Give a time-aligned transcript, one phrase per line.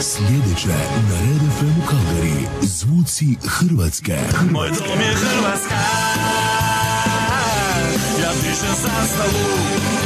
[0.00, 0.76] Sljedeća
[1.08, 4.18] na Red FM u Kalgari, zvuci Hrvatske.
[4.50, 5.74] Moj dom je Hrvatska,
[8.22, 10.05] ja pišem sastavu.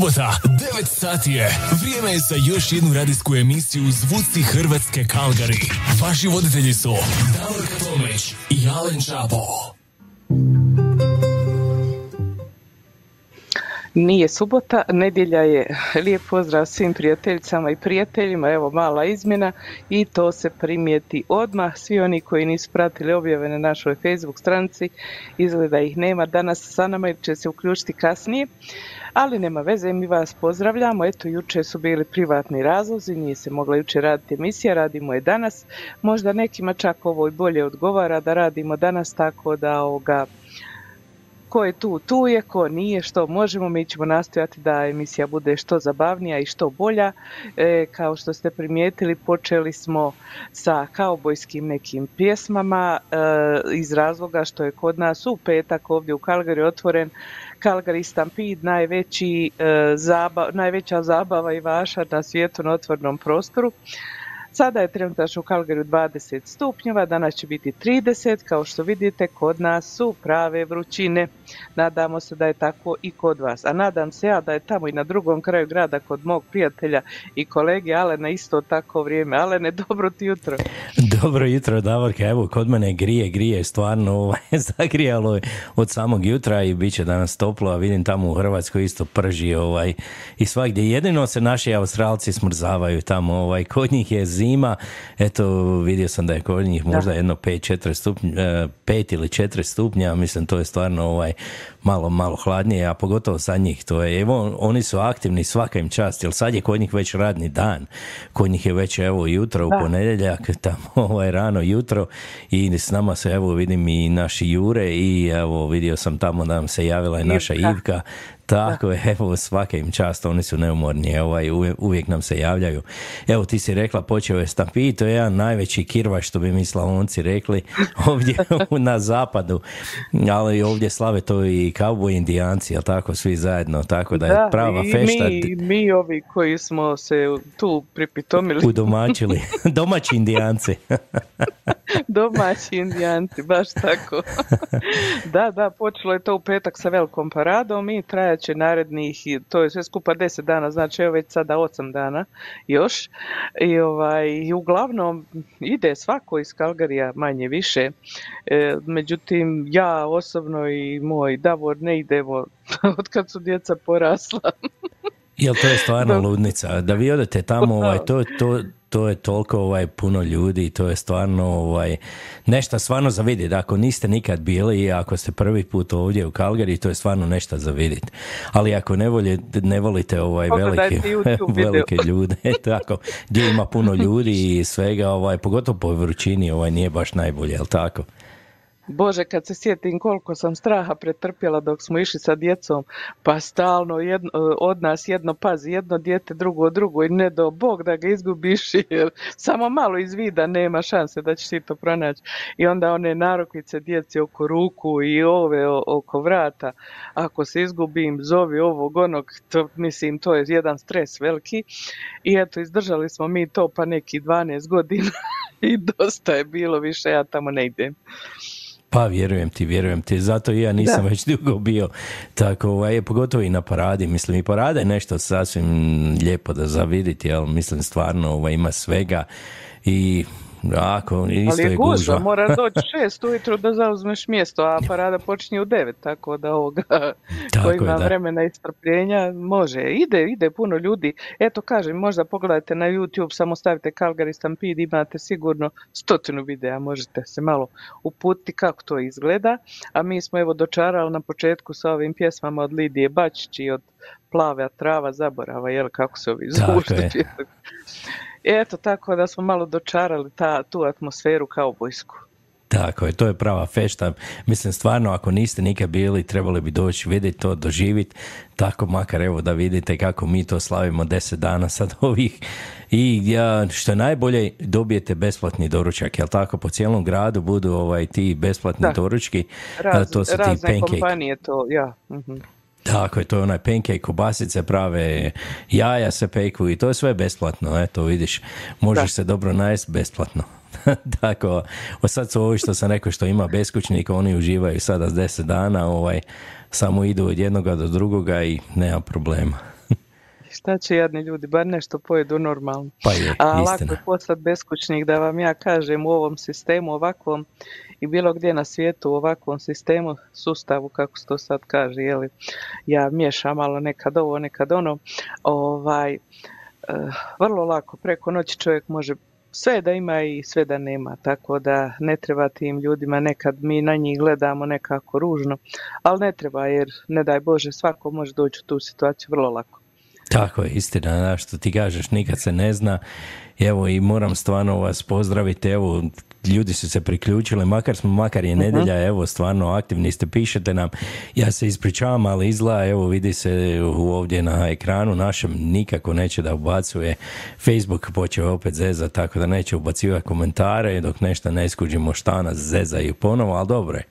[0.00, 1.48] Subota, 9 sati je.
[1.82, 5.60] Vrijeme je za još jednu radijsku emisiju Zvuci Hrvatske Kalgari.
[6.02, 6.94] Vaši voditelji su
[7.38, 9.46] Davorka Tomić i Alen Čapo.
[13.94, 15.76] Nije subota, nedjelja je.
[16.04, 18.50] Lijep pozdrav svim prijateljicama i prijateljima.
[18.50, 19.52] Evo mala izmjena
[19.90, 21.76] i to se primijeti odmah.
[21.76, 24.88] Svi oni koji nisu pratili objave na našoj Facebook stranici,
[25.38, 28.46] izgleda ih nema danas sa nama jer će se uključiti kasnije.
[29.12, 31.04] Ali nema veze, mi vas pozdravljamo.
[31.04, 35.64] Eto, jučer su bili privatni razlozi, nije se mogla jučer raditi emisija, radimo je danas.
[36.02, 40.26] Možda nekima čak ovo i bolje odgovara da radimo danas tako da ovoga
[41.50, 45.56] ko je tu, tu je, ko nije, što možemo, mi ćemo nastojati da emisija bude
[45.56, 47.12] što zabavnija i što bolja.
[47.56, 50.12] E, kao što ste primijetili, počeli smo
[50.52, 53.16] sa kaubojskim nekim pjesmama e,
[53.74, 57.10] iz razloga što je kod nas u petak ovdje u Kalgari otvoren
[57.60, 63.72] Calgary Stampede, najveći, e, zaba, najveća zabava i vaša na svijetu na otvornom prostoru.
[64.52, 69.60] Sada je trenutačno u Calgaryu 20 stupnjeva, danas će biti 30, kao što vidite kod
[69.60, 71.26] nas su prave vrućine.
[71.74, 73.64] Nadamo se da je tako i kod vas.
[73.64, 77.00] A nadam se ja da je tamo i na drugom kraju grada kod mog prijatelja
[77.34, 79.36] i kolege Alena isto tako vrijeme.
[79.36, 80.56] Alene, dobro ti jutro.
[81.22, 82.26] Dobro jutro, Davorka.
[82.26, 85.42] Evo, kod mene grije, grije, stvarno ovaj, zagrijalo je
[85.76, 89.54] od samog jutra i bit će danas toplo, a vidim tamo u Hrvatskoj isto prži
[89.54, 89.94] ovaj,
[90.38, 90.90] i svagdje.
[90.90, 94.76] Jedino se naši Australci smrzavaju tamo, ovaj, kod njih je zima,
[95.18, 98.32] eto vidio sam da je kod njih možda jedno 5, stupnja,
[98.86, 101.32] 5 ili 4 stupnja, mislim to je stvarno ovaj,
[101.82, 105.88] malo, malo hladnije, a pogotovo sa njih, to je, evo, oni su aktivni svaka im
[105.88, 107.86] čast, jer sad je kod njih već radni dan,
[108.32, 112.06] kod njih je već evo jutro u ponedjeljak, tamo ovaj rano jutro
[112.50, 116.54] i s nama se evo vidim i naši Jure i evo vidio sam tamo da
[116.54, 118.00] nam se javila i naša Ivka,
[118.50, 122.82] tako je, evo svaka im čast, oni su neumorni, ovaj, uvijek, nam se javljaju.
[123.28, 126.64] Evo ti si rekla, počeo je Stampede, to je jedan najveći kirvaš, što bi mi
[126.64, 127.62] slavonci rekli,
[128.10, 128.34] ovdje
[128.70, 129.60] na zapadu,
[130.30, 134.82] ali ovdje slave to i kauboj indijanci, jel tako, svi zajedno, tako da je prava
[134.92, 135.24] fešta.
[135.28, 137.26] Mi, mi ovi koji smo se
[137.56, 138.66] tu pripitomili.
[138.66, 139.40] Udomačili,
[139.78, 140.76] domaći indijanci.
[142.08, 144.22] domaći indijanci, baš tako.
[145.32, 149.16] da, da, počelo je to u petak sa velikom paradom i traje će narednih,
[149.48, 152.24] to je sve skupa deset dana, znači evo već sada osam dana
[152.66, 153.08] još.
[153.60, 155.26] I, ovaj, i uglavnom
[155.60, 157.90] ide svako iz Kalgarija manje više.
[158.46, 162.44] E, međutim, ja osobno i moj Davor ne idemo
[162.98, 164.50] od kad su djeca porasla.
[165.36, 166.80] Jel to je stvarno ludnica?
[166.80, 170.96] Da vi odete tamo, ovaj, to, to, to je toliko ovaj, puno ljudi to je
[170.96, 171.96] stvarno ovaj,
[172.46, 173.54] nešto stvarno za vidjeti.
[173.54, 177.26] Ako niste nikad bili i ako ste prvi put ovdje u Kalgari, to je stvarno
[177.26, 178.08] nešto za vidjeti.
[178.52, 181.00] Ali ako ne, volite, ne volite ovaj, velike,
[181.62, 182.96] velike ljude, tako,
[183.28, 187.66] gdje ima puno ljudi i svega, ovaj, pogotovo po vrućini, ovaj, nije baš najbolje, jel
[187.66, 188.02] tako?
[188.90, 192.84] Bože, kad se sjetim koliko sam straha pretrpjela dok smo išli sa djecom,
[193.22, 194.30] pa stalno jedno,
[194.60, 198.74] od nas jedno pazi, jedno dijete, drugo drugo i ne do Bog da ga izgubiš
[198.90, 202.22] jer samo malo iz vida nema šanse da ćeš ti to pronaći.
[202.56, 206.72] I onda one narokvice djeci oko ruku i ove oko vrata,
[207.14, 211.62] ako se izgubim, zovi ovog onog, to, mislim to je jedan stres veliki.
[212.24, 215.10] I eto, izdržali smo mi to pa neki 12 godina
[215.60, 217.94] i dosta je bilo više, ja tamo ne idem.
[218.90, 221.88] Pa vjerujem ti, vjerujem ti, zato i ja nisam već dugo bio
[222.34, 227.32] tako, ovaj, pogotovo i na paradi, mislim i parada je nešto sasvim lijepo da zaviditi,
[227.32, 229.24] ali mislim stvarno ovaj, ima svega
[229.84, 230.24] i
[230.76, 232.18] ako, isto Ali je gužva.
[232.18, 236.82] mora doći šest ujutro da zauzmeš mjesto, a parada počinje u devet, tako da ovoga
[237.52, 239.82] tako ko ima vremena i strpljenja može.
[239.82, 241.12] Ide, ide puno ljudi.
[241.38, 247.22] Eto kažem, možda pogledajte na YouTube, samo stavite Calgary Stampede, imate sigurno stotinu videa, možete
[247.24, 247.66] se malo
[248.02, 249.56] uputiti kako to izgleda.
[249.92, 253.82] A mi smo evo dočarali na početku sa ovim pjesmama od Lidije Bačić i od
[254.30, 256.80] Plave trava zaborava, jel kako se ovi zovu
[258.44, 262.16] Eto, tako da smo malo dočarali ta, tu atmosferu kao vojsku.
[262.68, 264.12] Tako je, to je prava fešta.
[264.46, 268.16] Mislim, stvarno, ako niste nikad bili, trebali bi doći vidjeti to, doživjeti.
[268.56, 272.40] Tako makar, evo, da vidite kako mi to slavimo deset dana sad ovih.
[272.90, 276.56] I ja, što je najbolje, dobijete besplatni doručak, jel tako?
[276.56, 278.92] Po cijelom gradu budu ovaj, ti besplatni da.
[278.92, 279.44] doručki.
[279.78, 280.80] Raz, to su ti pancake.
[280.80, 281.94] kompanije to, ja.
[282.08, 282.24] uh
[282.82, 285.30] tako je, to je onaj pancake, kobasice prave,
[285.70, 288.40] jaja se peku i to je sve besplatno, eto vidiš,
[288.80, 290.42] možeš se dobro najesti besplatno.
[291.20, 291.62] Tako,
[292.08, 295.86] sad su ovi što sam rekao što ima beskućnika, oni uživaju sada s deset dana,
[295.86, 296.20] ovaj,
[296.70, 299.58] samo idu od jednoga do drugoga i nema problema.
[300.56, 302.90] šta će jadni ljudi, bar nešto pojedu normalno.
[303.04, 303.92] Pa je, A lako istina.
[303.92, 307.46] je poslat beskućnik da vam ja kažem u ovom sistemu ovakvom
[308.00, 312.28] i bilo gdje na svijetu u ovakvom sistemu, sustavu kako se to sad kaže, jeli,
[312.86, 314.98] ja miješam malo nekad ovo, nekad ono,
[315.42, 316.18] ovaj, eh,
[317.38, 319.14] vrlo lako, preko noći čovjek može
[319.52, 323.82] sve da ima i sve da nema, tako da ne treba tim ljudima, nekad mi
[323.82, 325.56] na njih gledamo nekako ružno,
[326.02, 329.80] ali ne treba jer ne daj Bože svako može doći u tu situaciju vrlo lako.
[330.30, 332.98] Tako je, istina, što ti kažeš, nikad se ne zna.
[333.58, 336.02] Evo i moram stvarno vas pozdraviti, evo,
[336.46, 340.88] ljudi su se priključili, makar smo, makar je nedjelja, evo, stvarno aktivni ste, pišete nam.
[341.34, 346.54] Ja se ispričavam, ali izgleda, evo, vidi se ovdje na ekranu našem, nikako neće da
[346.54, 347.14] ubacuje.
[347.58, 352.56] Facebook počeo opet zeza, tako da neće ubacivati komentare, dok nešto ne iskuđimo šta nas
[352.56, 354.04] zezaju ponovo, ali dobro je.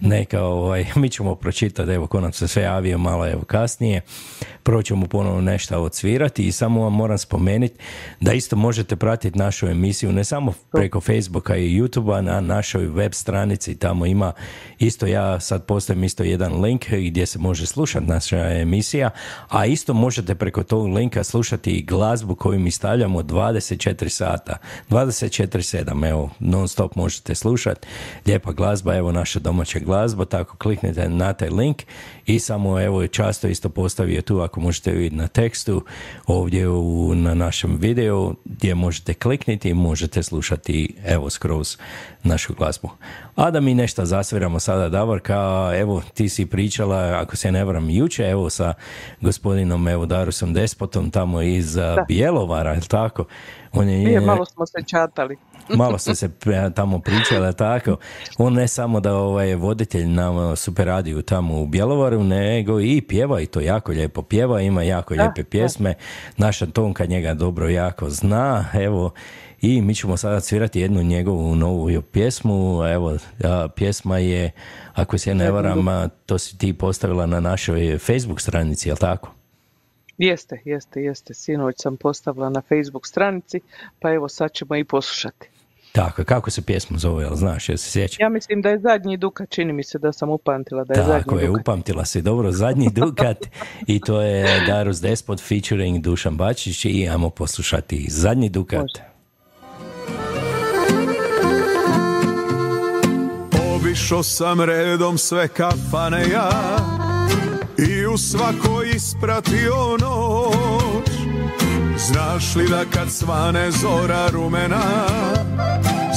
[0.00, 4.00] Neka, ovaj, mi ćemo pročitati, evo, ko nam se sve javio malo, evo, kasnije.
[4.62, 7.74] Prvo ćemo ponovo nešto odsvirati i samo vam moram spomenuti
[8.20, 13.12] da isto možete pratiti našu emisiju ne samo preko Facebooka i YouTubea na našoj web
[13.14, 14.32] stranici, tamo ima.
[14.78, 19.10] Isto ja sad postavim isto jedan link gdje se može slušati naša emisija,
[19.48, 24.56] a isto možete preko tog linka slušati i glazbu koju mi stavljamo 24 sata,
[24.90, 27.86] 24-7, evo, non stop možete slušati,
[28.26, 31.82] lijepa glazba, evo naša domaća glazba, tako kliknite na taj link
[32.28, 35.84] i samo evo často isto postavio tu ako možete vidjeti na tekstu
[36.26, 41.76] ovdje u, na našem videu gdje možete klikniti i možete slušati evo skroz
[42.22, 42.90] našu glazbu.
[43.36, 47.90] A da mi nešto zasviramo sada Davorka, evo ti si pričala ako se ne varam
[47.90, 48.74] juče evo sa
[49.20, 53.24] gospodinom evo Darusom Despotom tamo iz a, Bjelovara, je tako?
[53.72, 55.36] On je, Nije, malo smo se čatali.
[55.76, 57.96] Malo ste se p- tamo pričali, tako.
[58.38, 63.02] On ne samo da ovaj, je voditelj na super radiju tamo u Bjelovaru, nego i
[63.08, 65.94] pjeva i to jako lijepo pjeva, ima jako lijepe pjesme.
[66.36, 69.12] Naša Tonka njega dobro jako zna, evo,
[69.60, 74.50] i mi ćemo sada svirati jednu njegovu novu pjesmu, evo, a, pjesma je,
[74.94, 79.30] ako se ne varam, a, to si ti postavila na našoj Facebook stranici, jel tako?
[80.18, 81.34] Jeste, jeste, jeste.
[81.34, 83.60] Sinoć sam postavila na Facebook stranici,
[84.00, 85.48] pa evo sad ćemo i poslušati.
[85.98, 86.24] Tako, je.
[86.24, 88.16] kako se pjesma zove, jel znaš, jel se sjeća?
[88.20, 91.30] Ja mislim da je zadnji Dukat, čini mi se da sam upamtila da je Tako
[91.30, 91.60] zadnji je, Dukat.
[91.60, 93.38] upamtila si dobro zadnji Dukat
[93.86, 98.80] i to je Darus Despot featuring Dušan Bačić i ajmo poslušati zadnji Dukat.
[98.80, 99.08] Može.
[103.76, 106.50] Obišao sam redom sve kafane ja
[107.78, 111.10] I u svakoj ispratio noć
[111.98, 114.82] Znaš li da kad svane zora rumena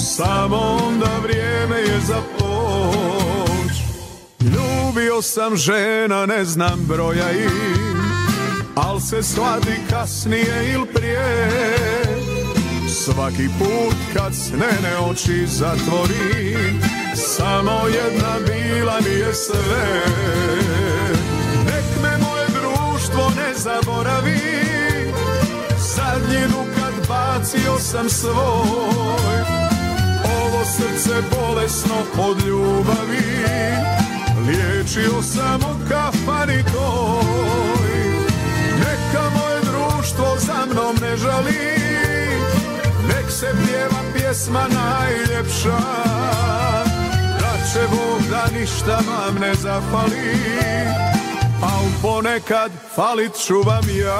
[0.02, 3.72] Samo onda vrijeme je za poć.
[4.40, 8.02] Ljubio sam žena, ne znam broja im
[8.76, 11.58] Al se shvati kasnije il prije.
[12.90, 16.82] Svaki put kad snene oči zatvorim
[17.16, 20.02] Samo jedna bila mi je sve.
[21.66, 24.40] Nek me moje društvo ne zaboravi
[25.96, 29.71] Zadnji dukat bacio sam svoj
[30.78, 33.22] srce bolesno od ljubavi
[34.48, 37.92] Liječio sam u kafani toj.
[38.78, 41.60] Neka moje društvo za mnom ne žali
[43.08, 45.78] Nek se pjeva pjesma najljepša.
[47.40, 50.38] Da će Bog da ništa vam ne zafali
[51.62, 54.20] Al ponekad falit ću vam ja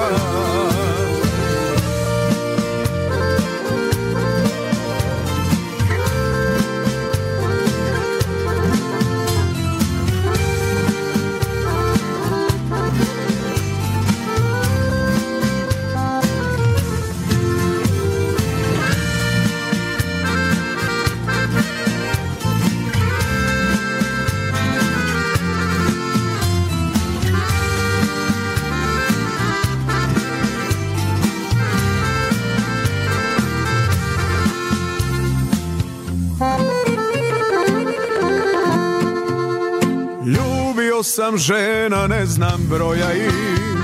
[41.02, 43.82] Sam žena, ne znam broja im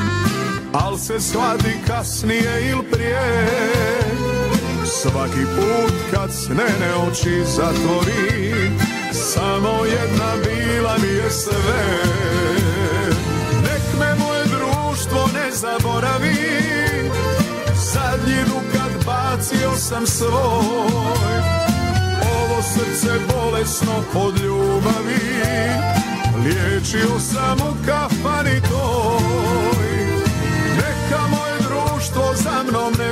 [0.72, 3.48] Al se shvati kasnije il prije.
[4.84, 8.70] Svaki put kad snene oči zatvori
[9.12, 11.98] Samo jedna bila mi je sve.
[13.62, 16.36] Nek me moje društvo ne zaboravi
[17.92, 21.38] Zadnji dukat bacio sam svoj.
[22.34, 25.97] Ovo srce bolesno od ljubavi
[26.44, 29.98] Liječio sam u kafani toj
[30.76, 31.58] Neka moje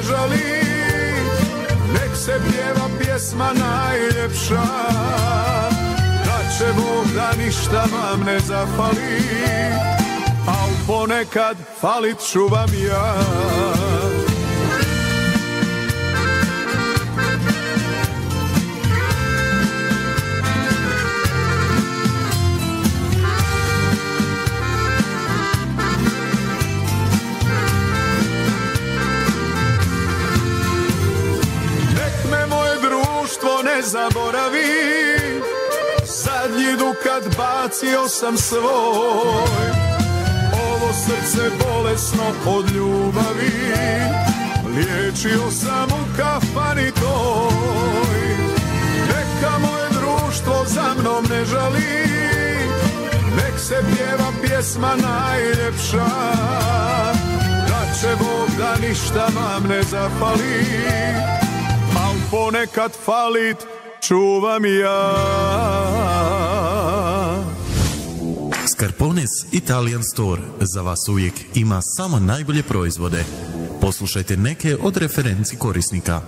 [0.02, 0.66] žali.
[1.92, 4.62] Nek se pjeva pjesma najljepša.
[6.24, 9.22] Da će Bog da ništa vam ne zafali.
[10.48, 13.14] Al ponekad falit ću vam ja
[33.86, 34.96] zaboravi.
[36.06, 39.66] Zadnji dukat bacio sam svoj.
[40.52, 43.52] Ovo srce bolesno od ljubavi.
[44.76, 48.36] Liječio sam u kafani toj.
[49.08, 52.06] Neka moje društvo za mnom ne žali.
[53.36, 56.06] Nek se pjeva pjesma najljepša.
[57.68, 60.66] Da će Bog da ništa vam ne zafali.
[62.04, 65.16] Al ponekad falit čuvam ja
[68.76, 73.24] Scarpones Italian Store za vas uvijek ima samo najbolje proizvode.
[73.80, 76.20] Poslušajte neke od referenci korisnika.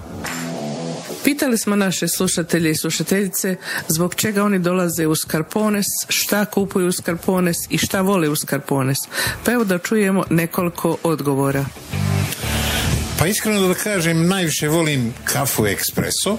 [1.24, 3.56] Pitali smo naše slušatelje i slušateljice
[3.88, 8.98] zbog čega oni dolaze u Skarpones, šta kupuju u Skarpones i šta vole u Skarpones.
[9.44, 11.64] Pa evo da čujemo nekoliko odgovora.
[13.18, 16.38] Pa iskreno da kažem, najviše volim kafu espresso.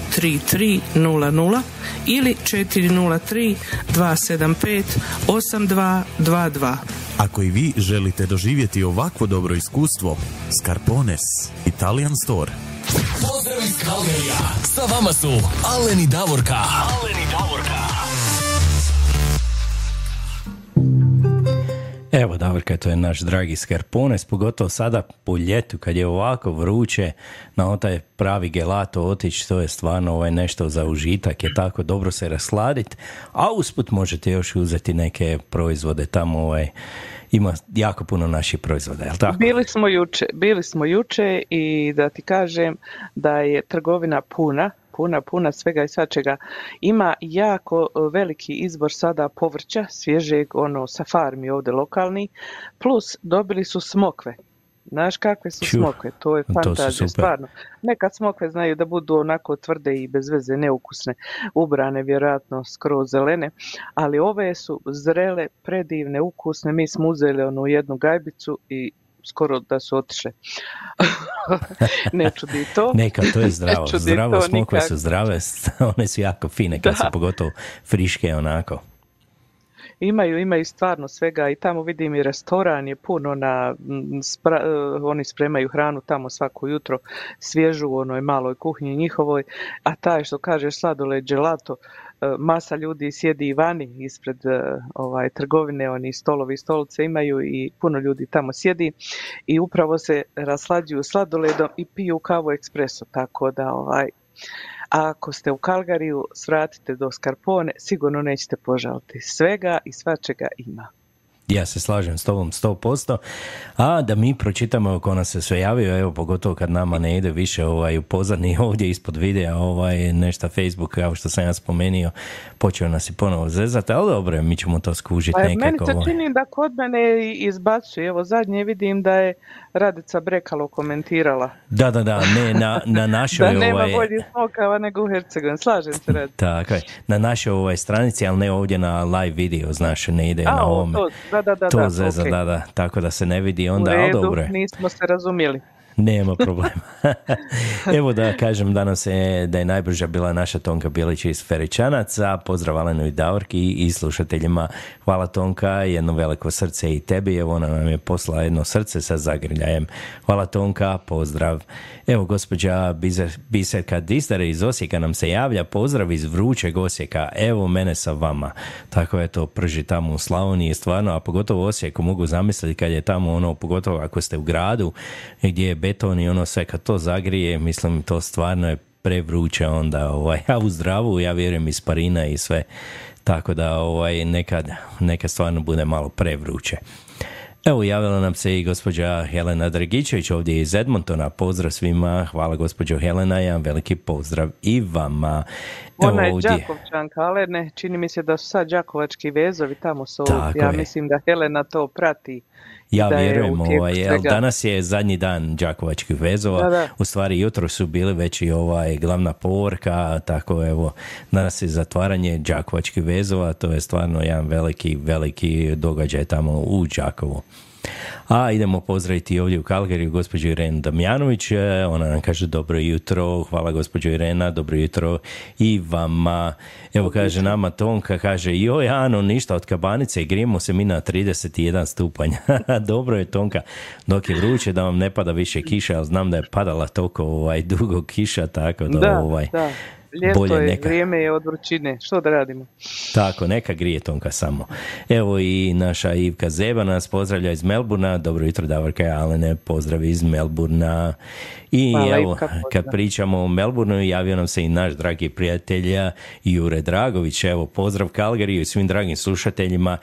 [0.17, 1.61] 3300
[2.07, 3.55] ili 403
[3.93, 4.83] 275
[5.27, 6.75] 8222.
[7.17, 10.17] Ako i vi želite doživjeti ovakvo dobro iskustvo,
[10.61, 11.21] Scarpones
[11.65, 12.51] Italian Store.
[13.21, 14.39] Pozdrav iz Kalgarija.
[14.75, 15.31] Sa vama su
[15.65, 16.55] Alen i Davorka.
[16.55, 17.90] Alen i Davorka.
[22.11, 27.11] Evo, Davorka, to je naš dragi Skarpones, pogotovo sada po ljetu kad je ovako vruće,
[27.55, 32.11] na taj pravi gelato otići, to je stvarno ovaj nešto za užitak, je tako dobro
[32.11, 32.97] se rasladiti,
[33.31, 36.67] a usput možete još uzeti neke proizvode tamo, ovaj,
[37.31, 39.37] ima jako puno naših proizvoda, jel tako?
[39.37, 42.77] Bili smo juče, bili smo juče i da ti kažem
[43.15, 46.37] da je trgovina puna, puna, puna svega i svačega.
[46.81, 52.27] Ima jako e, veliki izbor sada povrća, svježeg, ono, sa farmi ovdje lokalni,
[52.79, 54.35] plus dobili su smokve.
[54.85, 57.47] Znaš kakve su Ču, smokve, to je fantazija, stvarno.
[57.81, 61.13] Nekad smokve znaju da budu onako tvrde i bez veze neukusne,
[61.53, 63.49] ubrane vjerojatno skroz zelene,
[63.93, 68.91] ali ove su zrele, predivne, ukusne, mi smo uzeli onu jednu gajbicu i
[69.23, 70.31] skoro da su otišle.
[72.13, 72.91] ne čudi to.
[72.93, 73.87] Neka, to je zdravo.
[73.87, 75.37] Zdravo smokve su zdrave,
[75.97, 76.97] one su jako fine kad Da.
[76.97, 77.51] su pogotovo
[77.85, 78.81] friške onako.
[79.99, 83.75] Imaju, imaju stvarno svega i tamo vidim i restoran je puno na,
[84.19, 84.61] spra-
[84.97, 86.97] eh, oni spremaju hranu tamo svako jutro,
[87.39, 89.43] svježu u onoj maloj kuhinji njihovoj,
[89.83, 91.75] a taj što kaže sladoled gelato,
[92.39, 97.71] masa ljudi sjedi i vani ispred eh, ovaj trgovine, oni stolovi i stolice imaju i
[97.81, 98.91] puno ljudi tamo sjedi
[99.47, 104.09] i upravo se raslađuju sladoledom i piju kavu ekspreso, tako da ovaj
[104.89, 109.19] ako ste u Kalgariju, svratite do Skarpone, sigurno nećete požaliti.
[109.19, 110.87] Svega i svačega ima.
[111.51, 113.17] Ja se slažem s tobom 100%.
[113.77, 117.31] A da mi pročitamo ko nas se sve javio, evo pogotovo kad nama ne ide
[117.31, 118.03] više ovaj, u
[118.67, 122.11] ovdje ispod videa ovaj, nešto Facebook, kao što sam ja spomenio,
[122.57, 125.85] počeo nas i ponovo zezati, ali dobro, mi ćemo to skužiti Pa meni nekako.
[125.85, 126.05] se ovaj.
[126.05, 128.07] čini da kod mene izbacuje.
[128.07, 129.33] Evo zadnje vidim da je
[129.73, 131.49] Radica Brekalo komentirala.
[131.69, 133.53] Da, da, da, ne, na, na našoj...
[133.53, 135.57] Da nema ovaj, bolji smokava nego u Hercegovini.
[135.57, 136.35] Slažem se Radica.
[136.35, 140.43] Tako je, na našoj ovaj stranici, ali ne ovdje na live video, znaš, ne ide
[140.47, 140.93] A, na ovome.
[140.93, 142.29] to, da, da, da, to da, zeza, ok.
[142.29, 144.49] da, da, tako da se ne vidi U onda, ali redu, dobro je.
[144.49, 145.61] nismo se razumjeli.
[146.01, 146.81] Nema problema.
[147.97, 152.37] Evo da kažem danas je, da je najbrža bila naša Tonka Bilić iz Feričanaca.
[152.37, 154.67] Pozdrav Alenu i Davorki i slušateljima.
[155.03, 157.35] Hvala Tonka, jedno veliko srce i tebi.
[157.35, 159.87] Evo ona nam je poslala jedno srce sa zagrljajem.
[160.25, 161.63] Hvala Tonka, pozdrav.
[162.07, 162.95] Evo gospođa
[163.49, 165.63] Biserka Disdare iz Osijeka nam se javlja.
[165.63, 167.29] Pozdrav iz vrućeg Osijeka.
[167.35, 168.51] Evo mene sa vama.
[168.89, 173.01] Tako je to prži tamo u Slavoniji stvarno, a pogotovo Osijeku mogu zamisliti kad je
[173.01, 174.93] tamo ono, pogotovo ako ste u gradu
[175.41, 180.09] gdje je beton i ono sve kad to zagrije, mislim to stvarno je prevruće onda,
[180.09, 182.63] ovaj, a u zdravu ja vjerujem iz parina i sve,
[183.23, 186.77] tako da ovaj, nekad, nekad stvarno bude malo prevruće.
[187.65, 191.29] Evo, javila nam se i gospođa Helena Dragičević ovdje iz Edmontona.
[191.29, 195.43] Pozdrav svima, hvala gospođo Helena, jedan veliki pozdrav i vama.
[196.03, 199.75] Evo Ona je ovdje, Đakovčanka, ali ne, čini mi se da su sad Đakovački vezovi
[199.75, 200.23] tamo su.
[200.55, 200.77] Ja je.
[200.77, 202.41] mislim da Helena to prati.
[202.91, 206.87] Ja vjerujem, ovaj, jel danas je zadnji dan Đakovačkih vezova, Da, da.
[206.97, 210.91] u stvari jutro su bili već i ovaj glavna povorka, tako evo,
[211.31, 217.41] danas je zatvaranje Đakovačkih vezova, to je stvarno jedan veliki, veliki događaj tamo u Đakovu.
[218.31, 223.43] A idemo pozdraviti ovdje u Kalgariju gospođu Irenu Damjanović, e, ona nam kaže dobro jutro,
[223.43, 225.19] hvala gospođo Irena, dobro jutro
[225.59, 226.53] i vama.
[226.93, 231.85] Evo kaže nama Tonka, kaže joj Ano, ništa od kabanice, grijemo se mi na 31
[231.85, 232.31] stupanj.
[232.87, 233.61] dobro je Tonka,
[234.07, 237.23] dok je vruće da vam ne pada više kiša, ali znam da je padala toliko
[237.23, 239.69] ovaj, dugo kiša, tako da, Da, ovaj, da.
[240.21, 240.89] Ljeto bolje je, neka.
[240.89, 241.97] vrijeme je od vrućine.
[242.01, 242.65] Što da radimo?
[243.13, 244.67] Tako, neka grije Tonka samo.
[245.09, 248.17] Evo i naša Ivka Zeba nas pozdravlja iz Melburna.
[248.17, 251.13] Dobro jutro, Davorka Alene, pozdrav iz Melburna.
[251.71, 252.37] I Hvala, evo,
[252.71, 255.85] kad pričamo o Melbourneu, javio nam se i naš dragi prijatelj
[256.43, 257.43] Jure Dragović.
[257.43, 259.97] Evo, pozdrav Kalgariju i svim dragim slušateljima.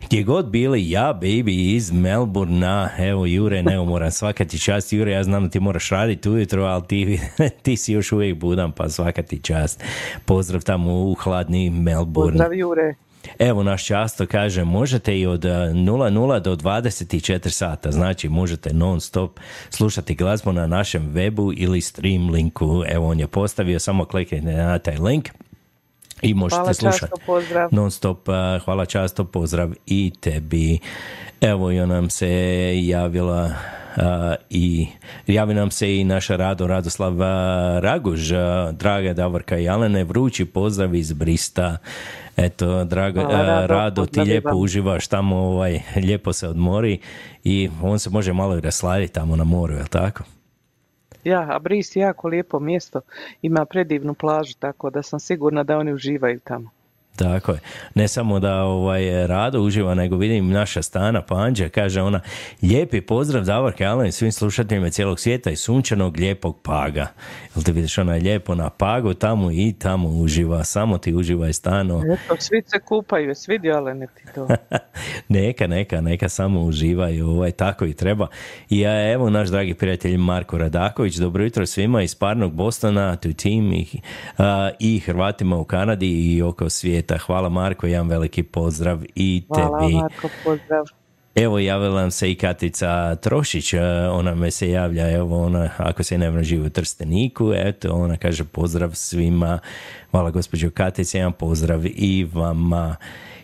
[0.00, 2.90] Gdje god bili, ja, baby, iz Melburna.
[2.98, 4.92] Evo, Jure, neumoran, svaka ti čast.
[4.92, 7.20] Jure, ja znam da ti moraš raditi ujutro, ali ti,
[7.62, 9.84] ti si još uvijek budan, pa svaka ti čast.
[10.24, 12.32] Pozdrav tamo u hladni Melbourne.
[12.32, 12.94] Pozdrav Jure.
[13.38, 19.00] Evo naš často kaže, možete i od eh, 00 do 24 sata, znači možete non
[19.00, 22.82] stop slušati glazbu na našem webu ili stream linku.
[22.88, 25.28] Evo on je postavio, samo kliknite na taj link
[26.22, 27.68] i možete Hvala slušati často, pozdrav.
[27.72, 28.28] non stop.
[28.28, 28.32] eh,
[28.64, 30.78] Hvala často, pozdrav i tebi.
[31.40, 32.28] Evo i nam se
[32.76, 33.50] javila
[34.50, 34.86] i
[35.26, 40.44] javi nam se i naša Rado Radoslav a, Raguž, a, draga Davorka i Alene, vrući
[40.44, 41.76] pozdrav iz Brista.
[42.36, 46.98] Eto, drago, Hvala, Rado, Rado, ti lijepo uživaš tamo, ovaj, lijepo se odmori
[47.44, 50.24] i on se može malo i rasladiti tamo na moru, jel tako?
[51.24, 53.00] Ja, a Bris je jako lijepo mjesto.
[53.42, 56.70] Ima predivnu plažu, tako da sam sigurna da oni uživaju tamo.
[57.16, 57.58] Tako je.
[57.94, 62.20] Ne samo da ovaj Rado uživa, nego vidim naša Stana Panđa, kaže ona,
[62.62, 67.06] lijepi pozdrav Davorke Alen i svim slušateljima cijelog svijeta i sunčanog lijepog Paga.
[67.54, 71.52] Jel te vidiš, ona je lijepo na Pagu, tamo i tamo uživa, samo ti uživaj
[71.52, 72.02] stano.
[72.12, 74.48] Eto, svi se kupaju, vidio Alene ti to?
[75.28, 78.26] neka, neka, neka samo uživaju, ovaj, tako i treba.
[78.70, 83.32] I ja, evo naš dragi prijatelj Marko Radaković, dobro jutro svima iz parnog Bostona, tu
[83.32, 83.86] tim i,
[84.38, 87.01] a, i Hrvatima u Kanadi i oko svijeta.
[87.26, 89.94] Hvala Marko, jedan veliki pozdrav i Hvala tebi.
[89.94, 90.84] Marko, pozdrav.
[91.34, 96.02] Evo javila nam se i Katica Trošić, e, ona me se javlja, evo ona, ako
[96.02, 99.58] se ne vrlo živi u Trsteniku, eto, ona kaže pozdrav svima,
[100.10, 102.96] hvala gospođo Katice, jedan pozdrav i vama.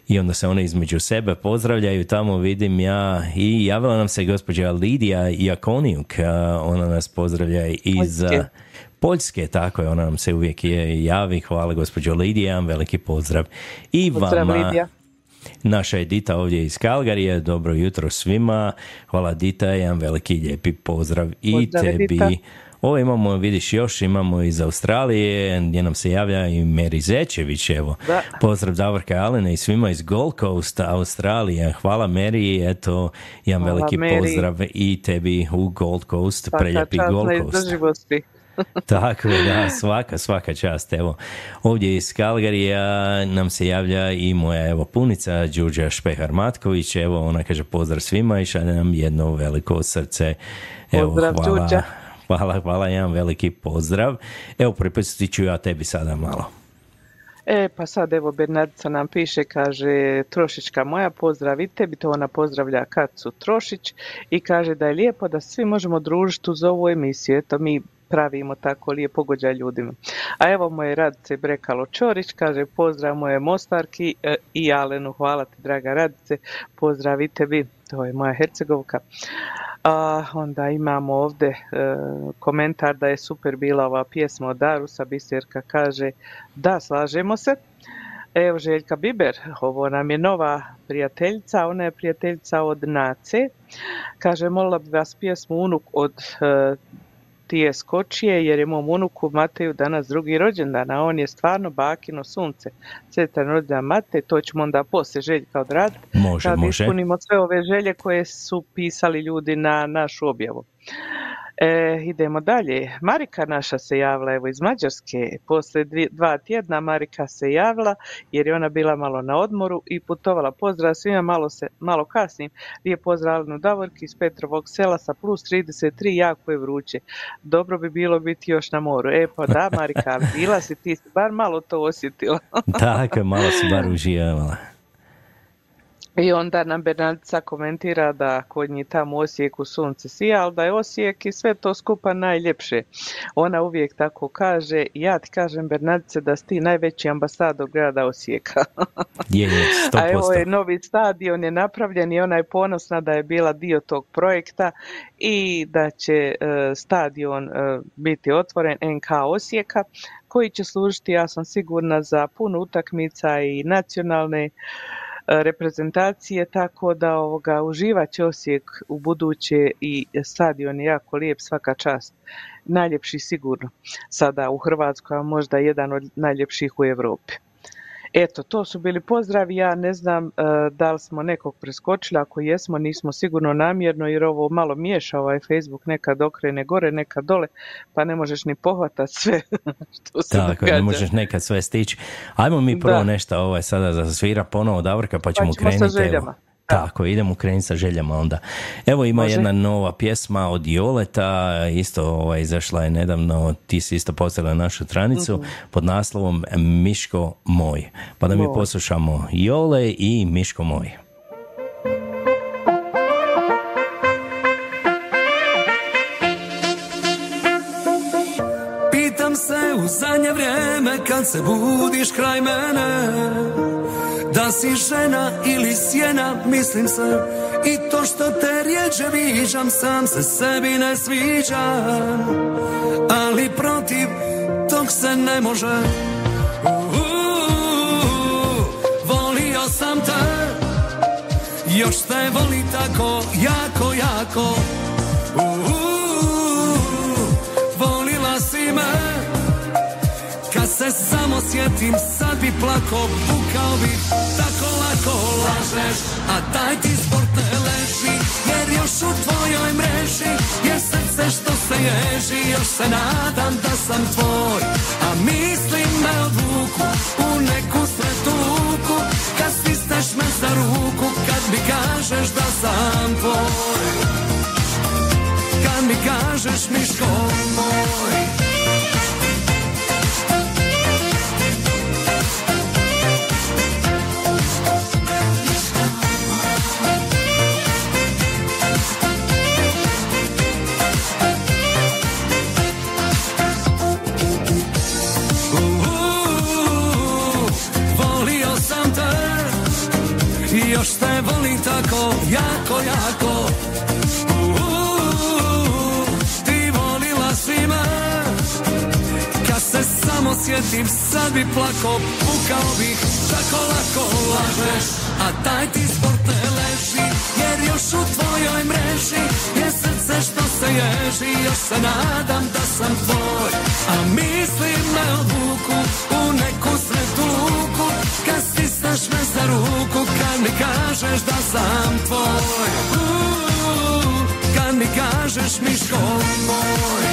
[0.09, 4.71] I onda se one između sebe pozdravljaju, tamo vidim ja i javila nam se gospođa
[4.71, 6.29] Lidija Jakonijuk, e,
[6.63, 8.23] ona nas pozdravlja iz
[9.01, 9.47] Poljske.
[9.47, 13.45] tako je, ona nam se uvijek je javi, hvala gospođo Lidija, jedan veliki pozdrav
[13.93, 14.67] i Pozdrav, vama.
[14.67, 14.89] Lidija.
[15.63, 18.73] Naša je Dita ovdje iz Kalgarije, dobro jutro svima,
[19.07, 22.07] hvala Dita, jedan veliki lijepi pozdrav i Pozdrav, tebi.
[22.07, 22.31] Dita.
[22.83, 27.97] Ovo imamo, vidiš još, imamo iz Australije, gdje nam se javlja i Meri Zečević, evo.
[28.07, 28.23] Da.
[28.41, 31.73] Pozdrav Davorka Alena i svima iz Gold Coast, Australije.
[31.73, 33.11] Hvala Meri, eto,
[33.45, 34.21] jedan Hvala, veliki Mary.
[34.21, 38.13] pozdrav i tebi u Gold Coast, preljepi Gold Coast.
[38.87, 40.93] Tako je, da, svaka, svaka čast.
[40.93, 41.17] Evo,
[41.63, 47.05] ovdje iz Kalgarija nam se javlja i moja evo punica Đurđa Špehar-Matković.
[47.05, 50.35] Evo, ona kaže pozdrav svima i šalje nam jedno veliko srce.
[50.93, 51.83] Evo, Pozdrav, hvala, Đurđa.
[52.27, 54.17] hvala, hvala, jedan veliki pozdrav.
[54.59, 56.51] Evo, pripustit ću ja tebi sada malo.
[57.51, 62.29] E, pa sad evo Bernardica nam piše, kaže Trošićka moja, pozdrav i tebi, to ona
[62.29, 63.95] pozdravlja Kacu Trošić
[64.31, 68.55] i kaže da je lijepo da svi možemo družiti uz ovu emisiju, eto mi pravimo
[68.55, 69.93] tako lijep pogođaj ljudima.
[70.39, 75.57] A evo moje Radice Brekalo Čorić, kaže pozdrav moje Mostarki e, i Alenu, hvala ti
[75.59, 76.37] draga Radice,
[76.75, 78.99] pozdrav i tebi, to je moja Hercegovka.
[79.85, 81.57] A, onda imamo ovdje e,
[82.39, 86.11] komentar da je super bila ova pjesma od Darusa, Biserka kaže
[86.55, 87.55] da slažemo se.
[88.35, 93.49] Evo Željka Biber, ovo nam je nova prijateljica, ona je prijateljica od Nace.
[94.19, 96.77] Kaže, molila bi vas pjesmu Unuk od e,
[97.49, 102.25] Tije Skočije, jer je mom unuku Mateju danas drugi rođendan, a on je stvarno bakino
[102.25, 102.71] sunce.
[103.11, 106.19] Sretan rođendan Mate, to ćemo onda poslije Željka odraditi.
[106.19, 106.85] Može, da može.
[106.85, 110.65] ispunimo sve ove želje koje su pisali ljudi na našu objavu.
[111.61, 112.99] E, idemo dalje.
[113.03, 115.39] Marika naša se javila evo iz Mađarske.
[115.47, 117.95] Poslije dva tjedna Marika se javila
[118.33, 120.51] jer je ona bila malo na odmoru i putovala.
[120.51, 122.51] Pozdrav svima, malo, se, malo kasnim.
[122.85, 126.99] Lijep pozdrav Alenu Davorki iz Petrovog sela sa plus 33, jako je vruće.
[127.43, 129.11] Dobro bi bilo biti još na moru.
[129.11, 132.39] E pa da Marika, bila si ti, bar malo to osjetila.
[132.81, 134.78] Tako malo si bar uživala.
[136.21, 140.65] I onda nam Bernardica komentira da kod njih tamo u Osijeku sunce sija, ali da
[140.65, 142.83] je Osijek i sve to skupa najljepše.
[143.35, 148.65] Ona uvijek tako kaže, ja ti kažem Bernardice da si ti najveći ambasador grada Osijeka.
[149.29, 153.13] Je, je, sto A evo je novi stadion je napravljen i ona je ponosna da
[153.13, 154.71] je bila dio tog projekta
[155.19, 156.35] i da će e,
[156.75, 159.83] stadion e, biti otvoren NK Osijeka
[160.29, 164.51] koji će služiti, ja sam sigurna, za puno utakmica i nacionalne
[165.29, 171.75] reprezentacije, tako da ovoga uživat će Osijek u buduće i stadion je jako lijep, svaka
[171.75, 172.15] čast.
[172.65, 173.71] Najljepši sigurno
[174.11, 177.35] sada u Hrvatskoj, a možda jedan od najljepših u Europi.
[178.15, 180.31] Eto, to su bili pozdravi, ja ne znam e,
[180.71, 185.39] da li smo nekog preskočili, ako jesmo nismo sigurno namjerno jer ovo malo miješa ovaj
[185.41, 187.47] Facebook, nekad okrene gore, nekad dole,
[187.95, 189.41] pa ne možeš ni pohvatat sve
[189.97, 190.75] što se Tako događa.
[190.75, 191.97] ne možeš nekad sve stići.
[192.37, 193.05] Ajmo mi prvo Da.
[193.05, 195.99] nešto ovaj sada zasvira ponovo Davorka pa ćemo, ćemo sa krenuti.
[195.99, 196.05] evo.
[196.05, 196.35] željama.
[196.69, 198.39] Tako, idemo krenuti sa željama onda.
[198.87, 199.35] Evo ima Može.
[199.35, 201.29] jedna nova pjesma od Joleta,
[201.69, 205.47] isto ovaj, izašla je nedavno, ti si isto postavila našu stranicu Mhm.
[205.71, 207.89] pod naslovom Miško moj.
[208.19, 210.91] Pa da mi poslušamo Jole i Miško moj.
[219.29, 223.13] Pitam se u zadnje vrijeme kad se budiš kraj mene.
[224.35, 227.21] Da si žena ili sjena, mislim se.
[227.65, 232.27] I to što te rijeđe viđam, sam se sebi ne sviđam
[233.11, 234.09] Ali protiv
[234.71, 235.77] tog se ne može.
[239.05, 240.13] Volio sam te.
[241.77, 244.55] Još te voli tako jako, jako
[250.79, 253.93] se samo sjetim sad bi plako Bukao bi.
[254.39, 255.99] Tako lako lažeš
[256.33, 258.15] A taj ti sport ne leži
[258.51, 260.33] Jer još u tvojoj mreži
[260.69, 262.51] Je srce što se ježi.
[262.51, 264.63] Još se nadam da sam tvoj
[265.07, 266.85] A mislim me odvuku
[267.19, 268.99] U neku sretu luku
[269.39, 273.95] Kad stisneš me za ruku Kad mi kažeš da sam tvoj.
[275.65, 277.07] Kad mi kažeš Miško
[277.57, 278.48] moj
[300.71, 303.51] još te volim tako jako, jako.
[304.41, 306.07] Uuu,
[306.45, 307.85] Ti volila si me
[309.47, 312.99] Kad se samo sjetim sad bi plako Pukao bih.
[313.31, 314.85] Tako lako lažeš
[315.21, 317.07] A taj ti sport ne leži.
[317.41, 319.25] Jer još u tvojoj mreži
[319.57, 321.45] Je srce što se ježi.
[321.45, 323.51] Još se nadam da sam tvoj
[323.89, 325.77] A mislim me odvuku
[326.11, 327.93] U neku sretu luku.
[328.27, 329.78] Kad stisneš me za ruku
[330.39, 332.69] kad mi kažeš da sam tvoj
[334.57, 335.97] Kad mi kažeš miško
[336.47, 337.09] moj.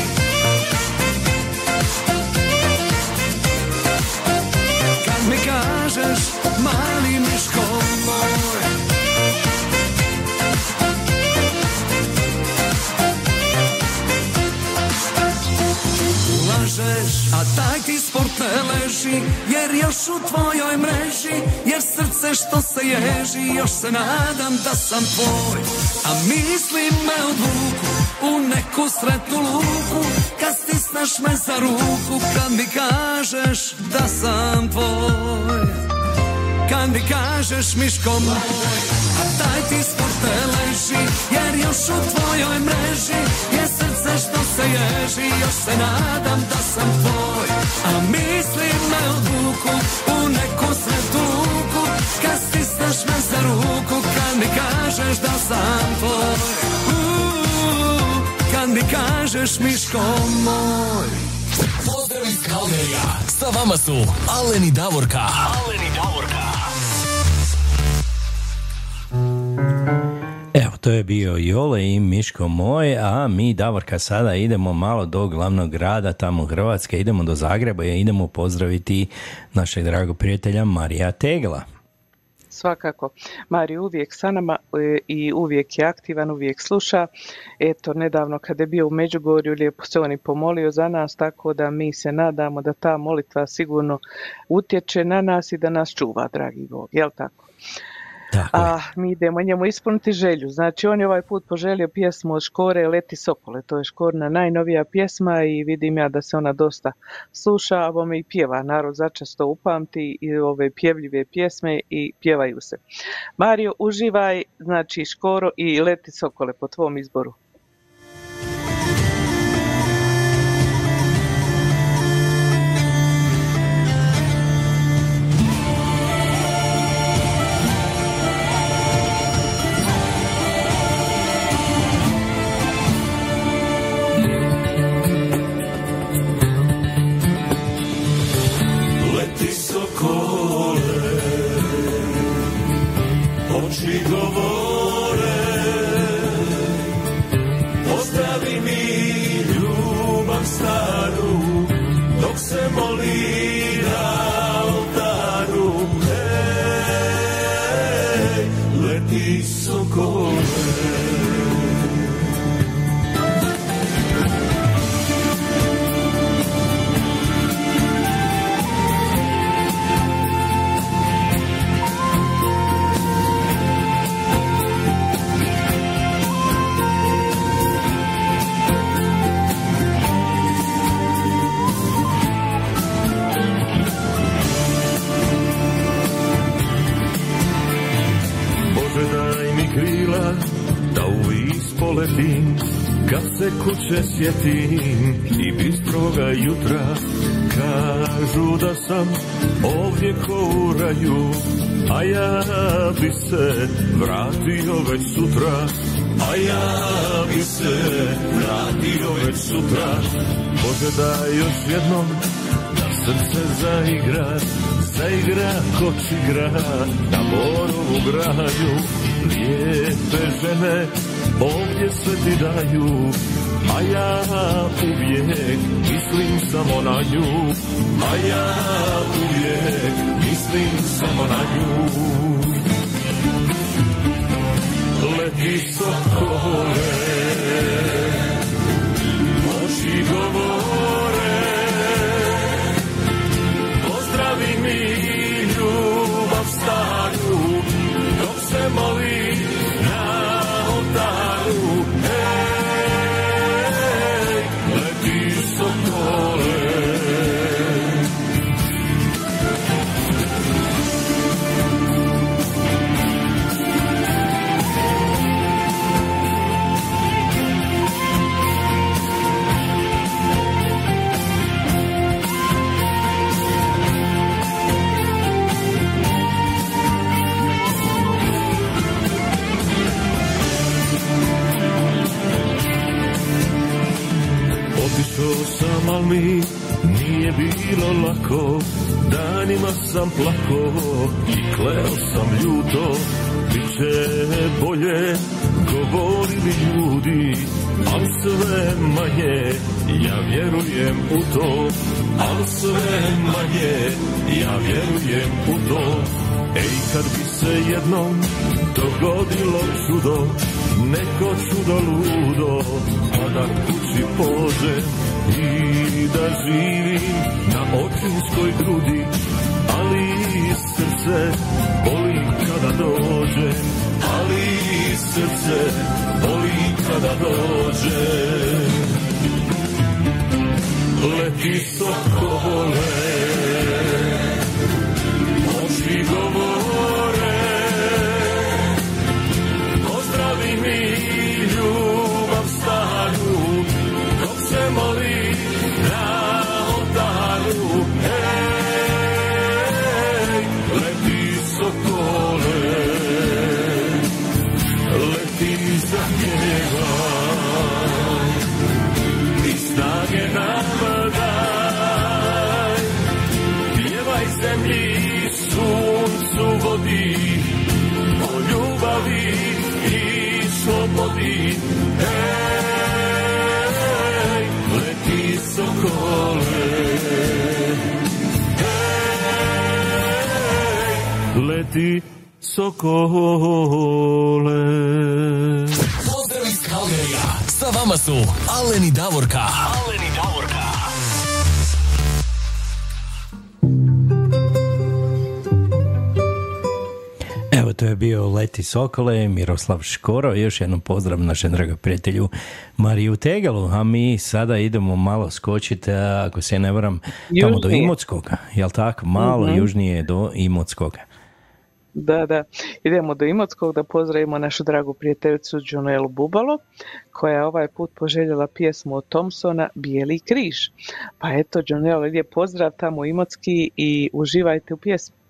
[5.06, 6.20] Kad mi kažeš
[6.60, 7.35] mali mi
[16.78, 22.88] A taj ti sport ne leži Jer još u tvojoj mreži Jer srce što se
[22.88, 25.62] ježi Još se nadam da sam tvoj.
[26.06, 30.06] A misli me odvuku U neku sretnu luku
[30.40, 35.66] Kad stisneš me za ruku Kad mi kažeš da sam tvoj.
[36.70, 38.82] Kad mi kažeš Miško moj
[39.22, 43.75] A taj ti sport ne leži Jer još u tvojoj mreži Je
[44.18, 47.48] srce što se ježi Još se nadam da sam tvoj
[47.86, 49.70] A misli me odvuku
[50.08, 51.88] U neku sretu luku
[52.22, 56.36] Kad stisneš me za ruku Kad mi kažeš da sam tvoj
[56.88, 60.02] Uuu, Kad mi kažeš Miško
[60.44, 61.08] moj
[61.86, 63.02] Pozdrav iz Kalgerija.
[63.40, 65.20] Sa vama su Aleni Davorka.
[65.20, 66.55] Aleni Davorka.
[70.64, 75.28] Evo, to je bio Jole i Miško moj, a mi Davorka sada idemo malo do
[75.28, 79.08] glavnog grada tamo Hrvatske, idemo do Zagreba i idemo pozdraviti
[79.54, 81.62] našeg dragog prijatelja Marija Tegla.
[82.50, 83.10] Svakako.
[83.50, 87.08] Mari uvijek sa nama e, i uvijek je aktivan, uvijek sluša.
[87.60, 91.54] Eto, nedavno kada je bio u Međugorju, lijepo se on i pomolio za nas, tako
[91.54, 94.00] da mi se nadamo da ta molitva sigurno
[94.50, 96.90] utječe na nas i da nas čuva, dragi Bog.
[96.92, 97.46] Jel tako?
[98.54, 100.50] A mi idemo njemu ispuniti želju.
[100.50, 103.62] Znači on je ovaj put poželio pjesmu od Škore Leti Sokole.
[103.62, 106.92] To je Škorna najnovija pjesma i vidim ja da se ona dosta
[107.32, 108.64] sluša, a bome i pjeva.
[108.64, 112.78] Narod začesto upamti i ove pjevljive pjesme i pjevaju se.
[113.38, 117.34] Mario, uživaj, znači Škoro i Leti Sokole po tvom izboru.
[193.46, 194.80] Se kuće sjetim
[195.40, 196.96] i bistroga jutra
[197.56, 199.08] Kažu da sam
[199.64, 201.32] ovdje ko u raju
[201.92, 202.44] A ja
[203.02, 203.68] bi se
[204.02, 205.68] vratio već sutra.
[206.32, 207.74] A ja bi se
[208.34, 209.92] vratio već sutra.
[210.52, 212.06] Bože daj još jednom
[212.78, 214.40] da srce zaigra
[214.98, 216.52] Zaigra kočigra
[217.12, 218.76] na morovu granju
[219.30, 220.86] Lijepe žene
[221.40, 223.12] ovdje se ti daju
[223.74, 224.22] A ja
[224.84, 227.54] uvijek mislim samo na nju
[228.12, 228.56] A ja
[229.16, 229.94] uvijek
[230.26, 231.86] mislim samo na nju
[235.18, 237.16] Leti sokole
[285.90, 286.42] al mi
[287.00, 288.60] nije bilo lako.
[289.12, 290.72] Danima sam plako
[291.30, 292.98] i kleo sam ljuto.
[293.54, 294.26] Biće
[294.62, 295.16] bolje,
[295.72, 297.38] govorili ljudi,
[297.94, 299.54] al sve manje
[300.06, 301.68] ja vjerujem u to,
[302.20, 303.78] al sve manje
[304.42, 306.04] ja vjerujem u to.
[306.56, 308.22] Ej, kad bi se jednom
[308.76, 310.28] dogodilo čudo,
[310.86, 312.62] neko čudo ludo,
[313.14, 317.02] a da kući pođe i da živim
[317.54, 319.06] na očinskoj grudi,
[319.80, 320.16] ali
[320.56, 321.32] srce
[321.86, 322.16] boli
[322.48, 323.52] kada dođe,
[324.14, 324.46] ali
[324.98, 325.60] srce
[326.22, 328.06] boli kada dođe.
[331.20, 333.05] Leti sokole,
[381.76, 382.02] leti
[382.40, 382.96] sokole.
[385.98, 387.22] Pozdrav iz Kalgerija.
[387.48, 388.12] Sa vama su
[388.50, 389.40] Alen i Davorka.
[389.40, 390.66] Alen i Davorka.
[397.52, 402.30] Evo to je bio Leti Sokole, Miroslav Škoro, još jednom pozdrav našem dragom prijatelju
[402.78, 407.00] Mariju Tegalu, a mi sada idemo malo skočiti, ako se ne varam,
[407.42, 407.84] tamo do Južnije.
[407.84, 409.06] Imotskoga, jel tako?
[409.06, 409.58] Malo Mhm.
[409.58, 411.00] južnije do Imotskoga.
[411.96, 412.44] Da, da.
[412.84, 416.58] Idemo do Imotskog da pozdravimo našu dragu prijateljicu Džunelu Bubalo,
[417.12, 420.58] koja je ovaj put poželjela pjesmu od Thompsona Bijeli križ.
[421.20, 425.25] Pa eto, Džunela, lijep pozdrav tamo Imotski i uživajte u pjesmi.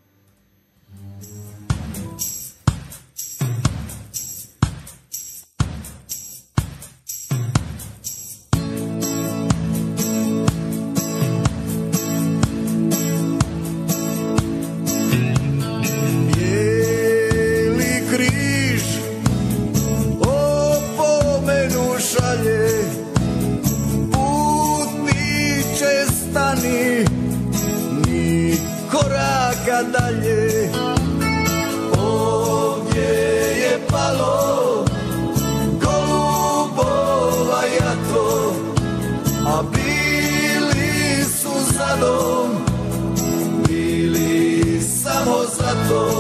[29.66, 30.70] Koraka dalje.
[31.98, 33.02] Ovdje
[33.62, 34.86] je palo
[35.82, 38.54] Golubova jato
[39.46, 42.50] A bili su zadom
[43.68, 46.15] Bili samo zato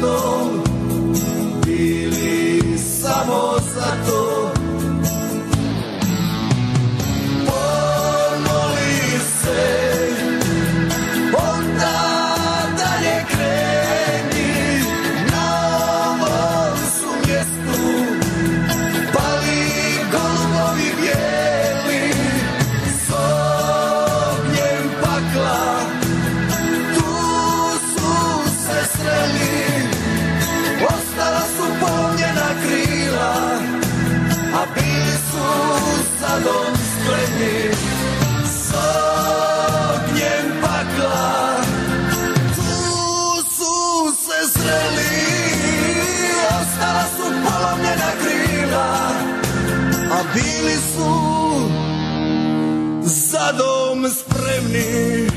[0.00, 0.37] su
[36.20, 37.70] salon spremni
[38.44, 38.72] s
[39.94, 41.56] ognjem pakla.
[42.56, 42.72] Tu
[43.56, 43.74] su
[44.24, 45.14] se zreli,
[46.60, 48.90] ostala su polomljena krila,
[50.12, 51.12] a bili su
[53.04, 55.28] za dom spremni.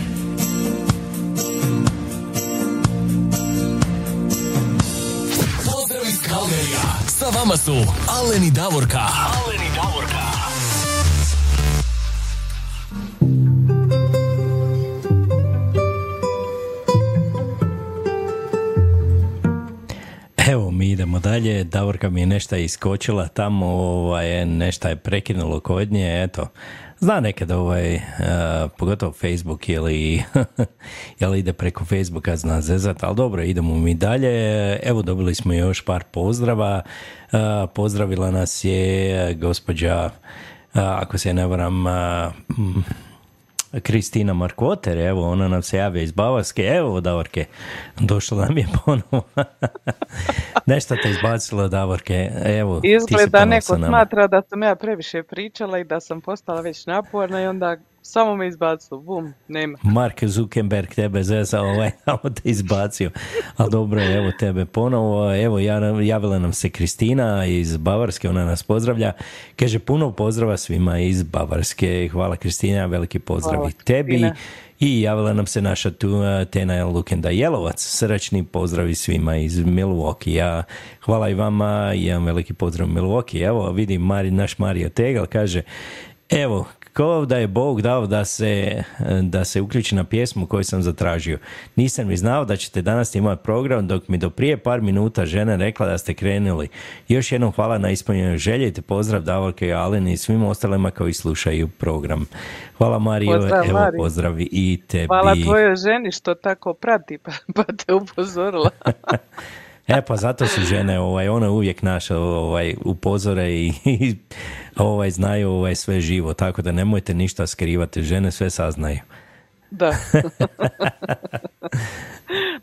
[5.66, 6.82] Pozdrav iz Kalderija,
[7.20, 7.76] sa vama su
[8.08, 9.08] Aleni Davorka.
[9.46, 9.71] Aleni
[20.82, 21.64] mi idemo dalje.
[21.64, 26.48] Davorka mi je nešto iskočila tamo, ovaj, nešto je prekinulo kod nje, eto.
[27.00, 28.02] Zna nekad, ovaj, eh,
[28.78, 30.24] pogotovo Facebook ili,
[31.20, 34.80] jel ide preko Facebooka, zna zezat, ali dobro, idemo mi dalje.
[34.84, 36.82] Evo, dobili smo još par pozdrava.
[37.32, 37.38] Eh,
[37.76, 40.10] pozdravila nas je gospođa,
[40.74, 41.86] eh, ako se ne varam,
[43.80, 47.46] Kristina Markvoter, evo, ona nam se javlja iz Bavarske, evo Davorke,
[48.00, 49.28] došla nam je ponovo.
[50.66, 55.24] Nešto te izbacilo Davorke, evo, ti si Izgleda ponovo neko smatra da sam ja previše
[55.24, 59.78] pričala i da sam postala već naporna i onda samo me izbacilo, bum, nema.
[59.84, 63.12] Mark Zuckerberg tebe zeza, ovaj, samo te izbacio.
[63.58, 65.36] Ali dobro, evo tebe ponovo.
[65.36, 69.12] Evo, ja- javila nam se Kristina iz Bavarske, ona nas pozdravlja.
[69.56, 72.10] Kaže, puno pozdrava svima iz Bavarske.
[72.12, 74.10] Hvala Kristina, veliki pozdrav Hvala, i tebi.
[74.12, 74.36] Kristina.
[74.80, 77.82] I javila nam se naša tu uh, Tena Lukenda Jelovac.
[77.82, 80.64] Srečni pozdravi svima iz Milwaukee.
[81.02, 83.48] Hvala i vama, jedan veliki pozdrav Milwaukee.
[83.48, 85.62] Evo, vidim Mari, naš Mario Tegal kaže,
[86.30, 88.84] evo, kao da je Bog dao da se,
[89.22, 91.40] da se uključi na pjesmu koju sam zatražio.
[91.76, 95.56] Nisam ni znao da ćete danas imati program dok mi do prije par minuta žena
[95.56, 96.68] rekla da ste krenuli.
[97.08, 101.14] Još jednom hvala na ispunjenju želje te pozdrav Davorke i Alen i svim ostalima koji
[101.14, 102.26] slušaju program.
[102.78, 103.98] Hvala Mario, Pozdrav, evo Mari.
[103.98, 105.08] pozdrav i tebi.
[105.08, 108.70] Hvala tvojoj ženi što tako prati pa, pa te upozorila.
[109.98, 114.16] E pa zato su žene, ovaj, one uvijek naše ovaj, upozore i, i
[114.78, 119.00] ovaj, znaju ovaj, sve živo, tako da nemojte ništa skrivati, žene sve saznaju.
[119.72, 119.94] Da.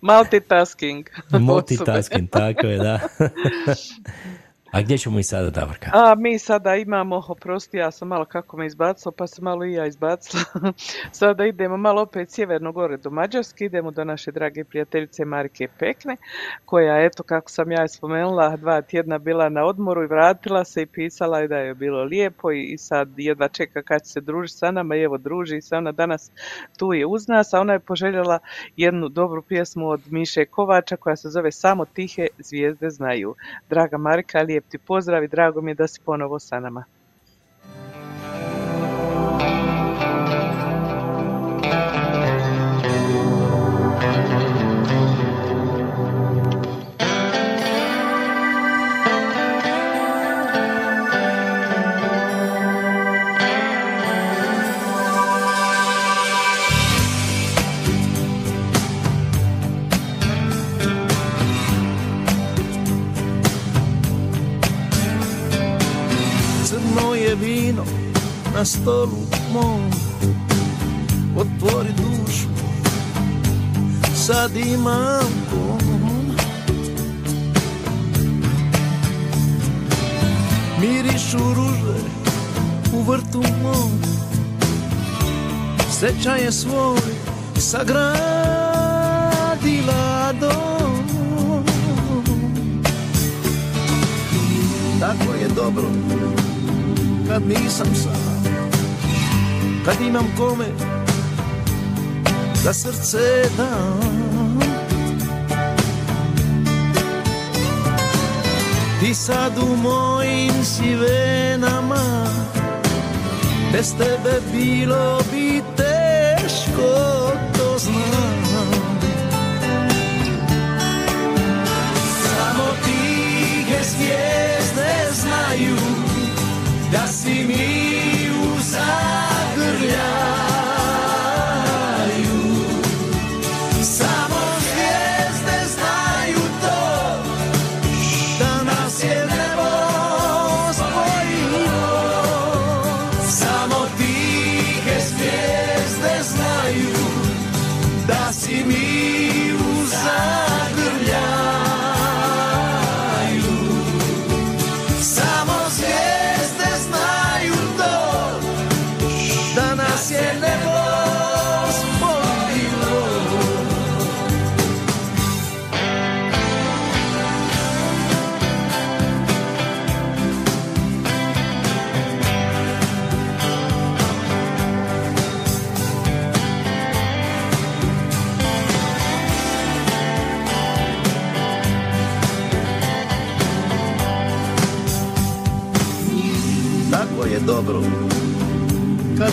[0.00, 1.06] Multitasking.
[1.30, 3.00] Multitasking, tako je, da.
[4.70, 5.90] A gdje ćemo i sada, Davorka?
[5.94, 9.72] A mi sada imamo, oprosti, ja sam malo kako me izbacilo, pa sam malo i
[9.72, 10.42] ja izbacila.
[11.12, 16.16] sada idemo malo opet sjeverno gore do Mađarske, idemo do naše drage prijateljice Marike Pekne,
[16.64, 20.86] koja, eto, kako sam ja spomenula, dva tjedna bila na odmoru i vratila se i
[20.86, 24.70] pisala je da je bilo lijepo i, sad jedva čeka kad će se družiti sa
[24.70, 26.30] nama i evo druži se ona danas
[26.78, 28.38] tu je uz nas, a ona je poželjela
[28.76, 33.34] jednu dobru pjesmu od Miše Kovača koja se zove Samo tihe zvijezde znaju.
[33.70, 36.84] Draga Marika, lijep ti pozdrav i drago mi je da si ponovo sa nama.
[68.88, 69.20] Stolu
[69.52, 69.90] mom
[71.36, 72.48] Otvori dušu.
[74.14, 76.32] Sad imam pun
[80.80, 82.00] Mirišu ruže
[82.92, 84.00] u vrtu mom.
[85.90, 87.00] Sećanje svoj
[87.56, 88.12] sagradila
[90.40, 91.64] dom.
[95.00, 95.88] Tako je dobro
[97.28, 98.27] kad nisam sam
[99.88, 100.64] Kad imam kome
[102.64, 104.60] da srce dam
[109.00, 112.26] Ti sad u mojim si venama
[113.72, 115.20] Bez tebe bilo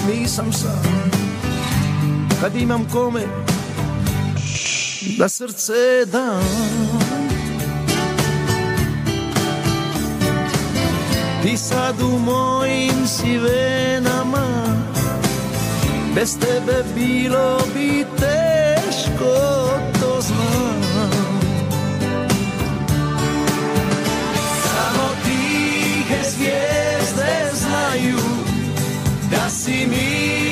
[0.07, 1.11] nisam sam.
[2.41, 3.21] Kad imam kome
[5.17, 6.43] da srce dam.
[11.43, 14.65] Ti sad u mojim si venama
[16.15, 18.05] Bez tebe bilo bi
[29.65, 30.44] Da si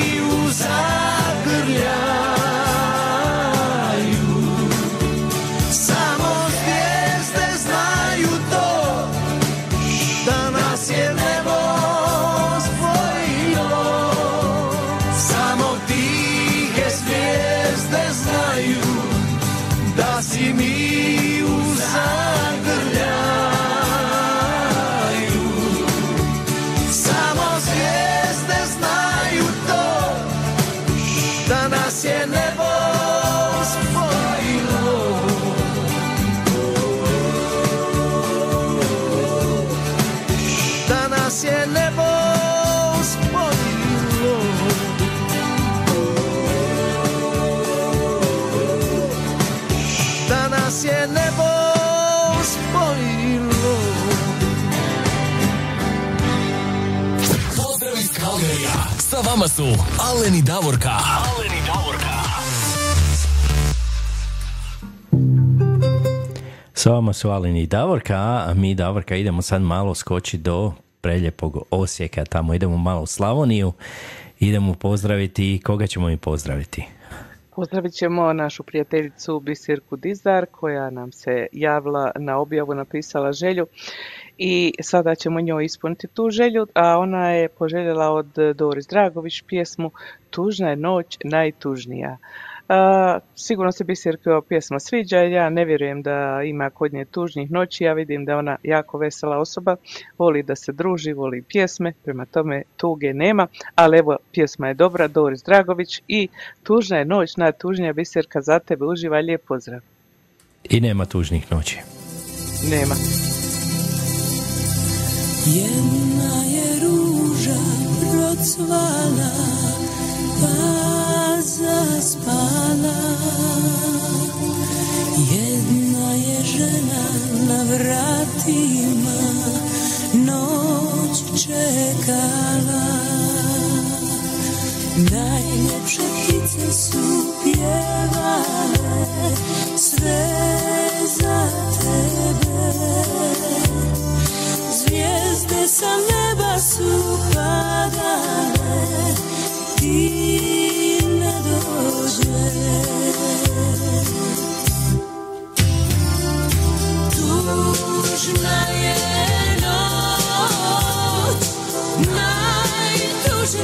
[59.55, 59.63] su
[59.99, 60.89] Aleni Davorka.
[60.89, 62.13] Aleni Davorka.
[66.73, 68.15] S vama su Alin i Davorka,
[68.47, 73.73] a mi Davorka idemo sad malo skoči do preljepog Osijeka, tamo idemo malo u Slavoniju,
[74.39, 76.85] idemo pozdraviti, koga ćemo mi pozdraviti?
[77.55, 83.67] Pozdravit ćemo našu prijateljicu Bisirku Dizdar koja nam se javila na objavu, napisala želju
[84.37, 89.91] i sada ćemo njoj ispuniti tu želju, a ona je poželjela od Doris Dragović pjesmu
[90.29, 92.17] Tužna je noć najtužnija.
[93.35, 97.83] Sigurno se Bisirki ova pjesma sviđa, ja ne vjerujem da ima kod nje tužnih noći,
[97.83, 99.75] ja vidim da je ona jako vesela osoba,
[100.17, 105.07] voli da se druži, voli pjesme, prema tome tuge nema, ali evo pjesma je dobra,
[105.07, 106.27] Doris Dragović i
[106.63, 109.79] Tužna je noć, najtužnija Bisirka za tebe, uživaj, lijep pozdrav.
[110.69, 111.79] I nema tužnih noći.
[112.69, 112.95] Nema.
[115.47, 117.59] Jedna je ruža
[117.99, 119.31] procvala
[120.41, 120.82] pa
[121.73, 123.01] zaspala
[125.31, 127.05] Jedna je žena
[127.47, 129.21] na vratima
[130.13, 132.93] noć čekala
[135.11, 139.05] Najljepše ptice su pjevale
[139.77, 140.29] sve
[141.19, 141.47] za
[141.79, 142.73] tebe.
[144.71, 148.85] Zvijezde sa neba su padale,
[149.79, 150.82] ti ne dođe.
[157.11, 158.95] Tužna je
[159.61, 161.41] noć,
[163.17, 163.63] najtužnija,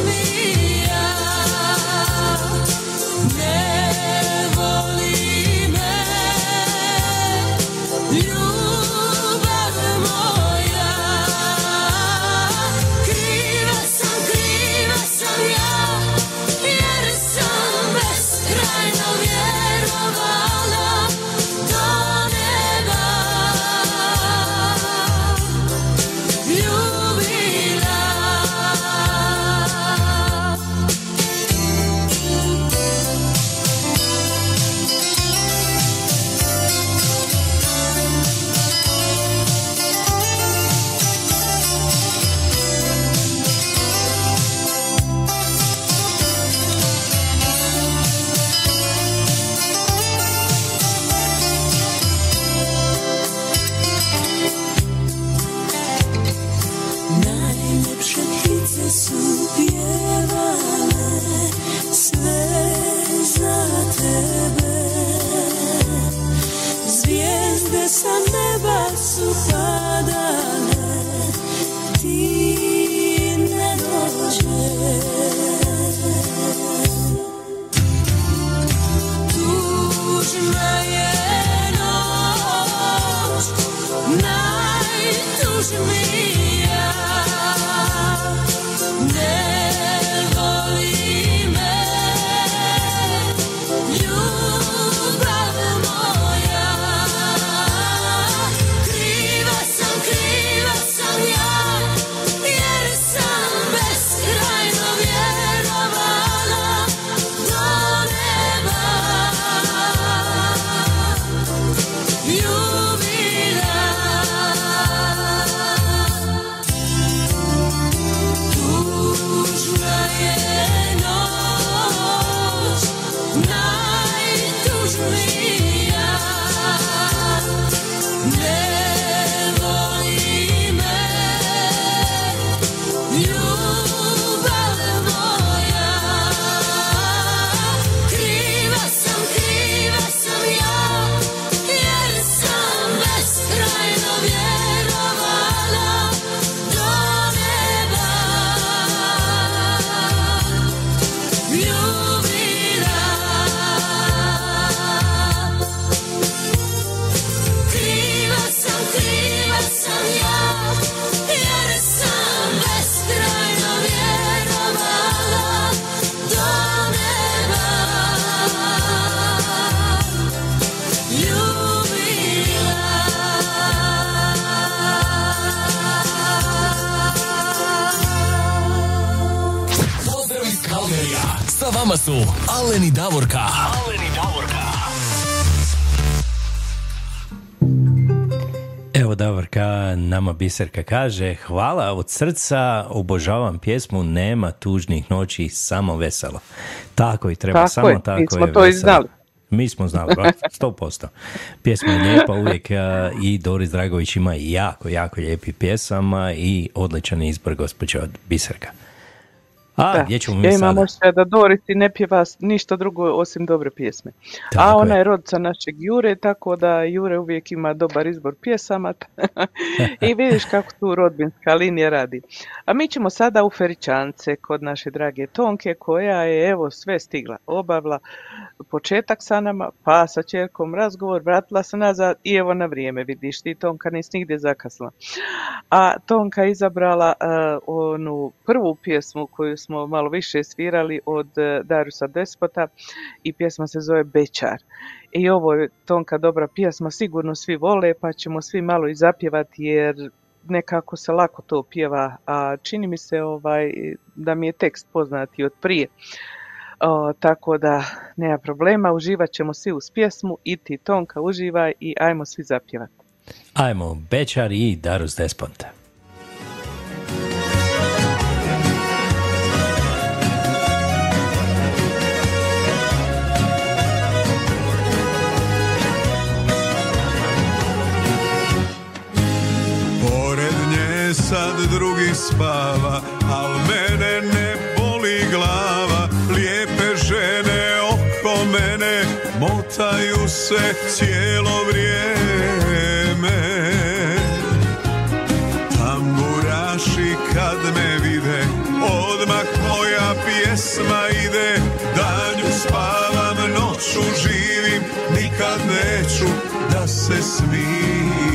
[182.70, 183.40] Aleni Davorka.
[183.40, 184.64] Aleni Davorka.
[188.94, 196.40] Evo Davorka, nama Biserka kaže Hvala od srca, obožavam pjesmu Nema tužnih noći, samo veselo.
[196.96, 198.80] Tako i treba, Tako samo je, mi tako smo je to veselo.
[198.80, 199.08] znali.
[199.50, 201.08] Mi smo znali, ba, 100%.
[201.64, 202.68] Pjesma je lijepa uvijek
[203.24, 208.70] i Doris Dragović ima jako, jako lijepi pjesama i odličan izbor gospođa od Biserka.
[209.80, 210.04] A, Da.
[210.04, 211.12] gdje ćemo mi ja imam sada?
[211.12, 214.12] da Doris i ne pjeva ništa drugo osim dobre pjesme.
[214.52, 215.00] Tako A ona je.
[215.00, 218.94] je rodica našeg Jure, tako da Jure uvijek ima dobar izbor pjesama
[220.10, 222.22] i vidiš kako tu rodbinska linija radi.
[222.66, 227.38] A mi ćemo sada u Feričance kod naše drage Tonke koja je evo sve stigla,
[227.48, 228.00] obavila
[228.72, 233.42] početak sa nama, pa sa čerkom razgovor, vratila se nazad i evo na vrijeme vidiš
[233.42, 234.92] ti Tonka nisi nigdje zakasla.
[235.70, 237.26] A Tonka je izabrala eh,
[237.68, 242.68] onu prvu pjesmu koju smo malo više svirali od uh, Darusa Despota
[243.24, 244.58] i pjesma se zove Bečar.
[245.12, 249.64] I ovo je Tonka dobra pjesma, sigurno svi vole pa ćemo svi malo i zapjevati
[249.64, 250.10] jer
[250.48, 253.72] nekako se lako to pjeva, a čini mi se ovaj
[254.16, 255.88] da mi je tekst poznati od prije.
[256.80, 257.84] O, tako da
[258.16, 262.94] nema problema, uživat ćemo svi uz pjesmu i ti Tonka uživaj i ajmo svi zapjevati.
[263.54, 265.79] Ajmo, Bečar i Darus Despont.
[281.80, 283.02] Drugi spava,
[283.32, 286.10] al mene ne boli glava.
[286.36, 289.04] Lijepe žene oko mene
[289.40, 293.40] motaju se cijelo vrijeme.
[295.78, 298.44] Tamburaši kad me vide,
[298.84, 301.62] odmah moja pjesma ide.
[301.96, 304.84] Danju spavam, noću živim,
[305.16, 306.28] nikad neću
[306.72, 308.29] da se smirim.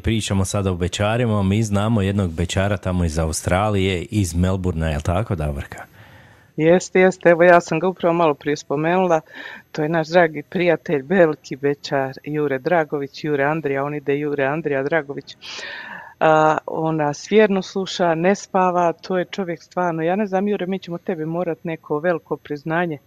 [0.00, 5.02] Pričamo sada o bečarima, mi znamo jednog bečara tamo iz Australije, iz Melburna, je li
[5.02, 5.84] tako, Davorka?
[6.56, 9.20] Jeste, jeste, evo ja sam ga upravo malo prije spomenula,
[9.72, 14.82] to je naš dragi prijatelj, veliki bečar Jure Dragović, Jure Andrija, on ide Jure Andrija
[14.82, 15.36] Dragović.
[16.20, 20.66] A, on nas vjerno sluša, ne spava, to je čovjek stvarno, ja ne znam Jure,
[20.66, 22.98] mi ćemo tebi morat neko veliko priznanje,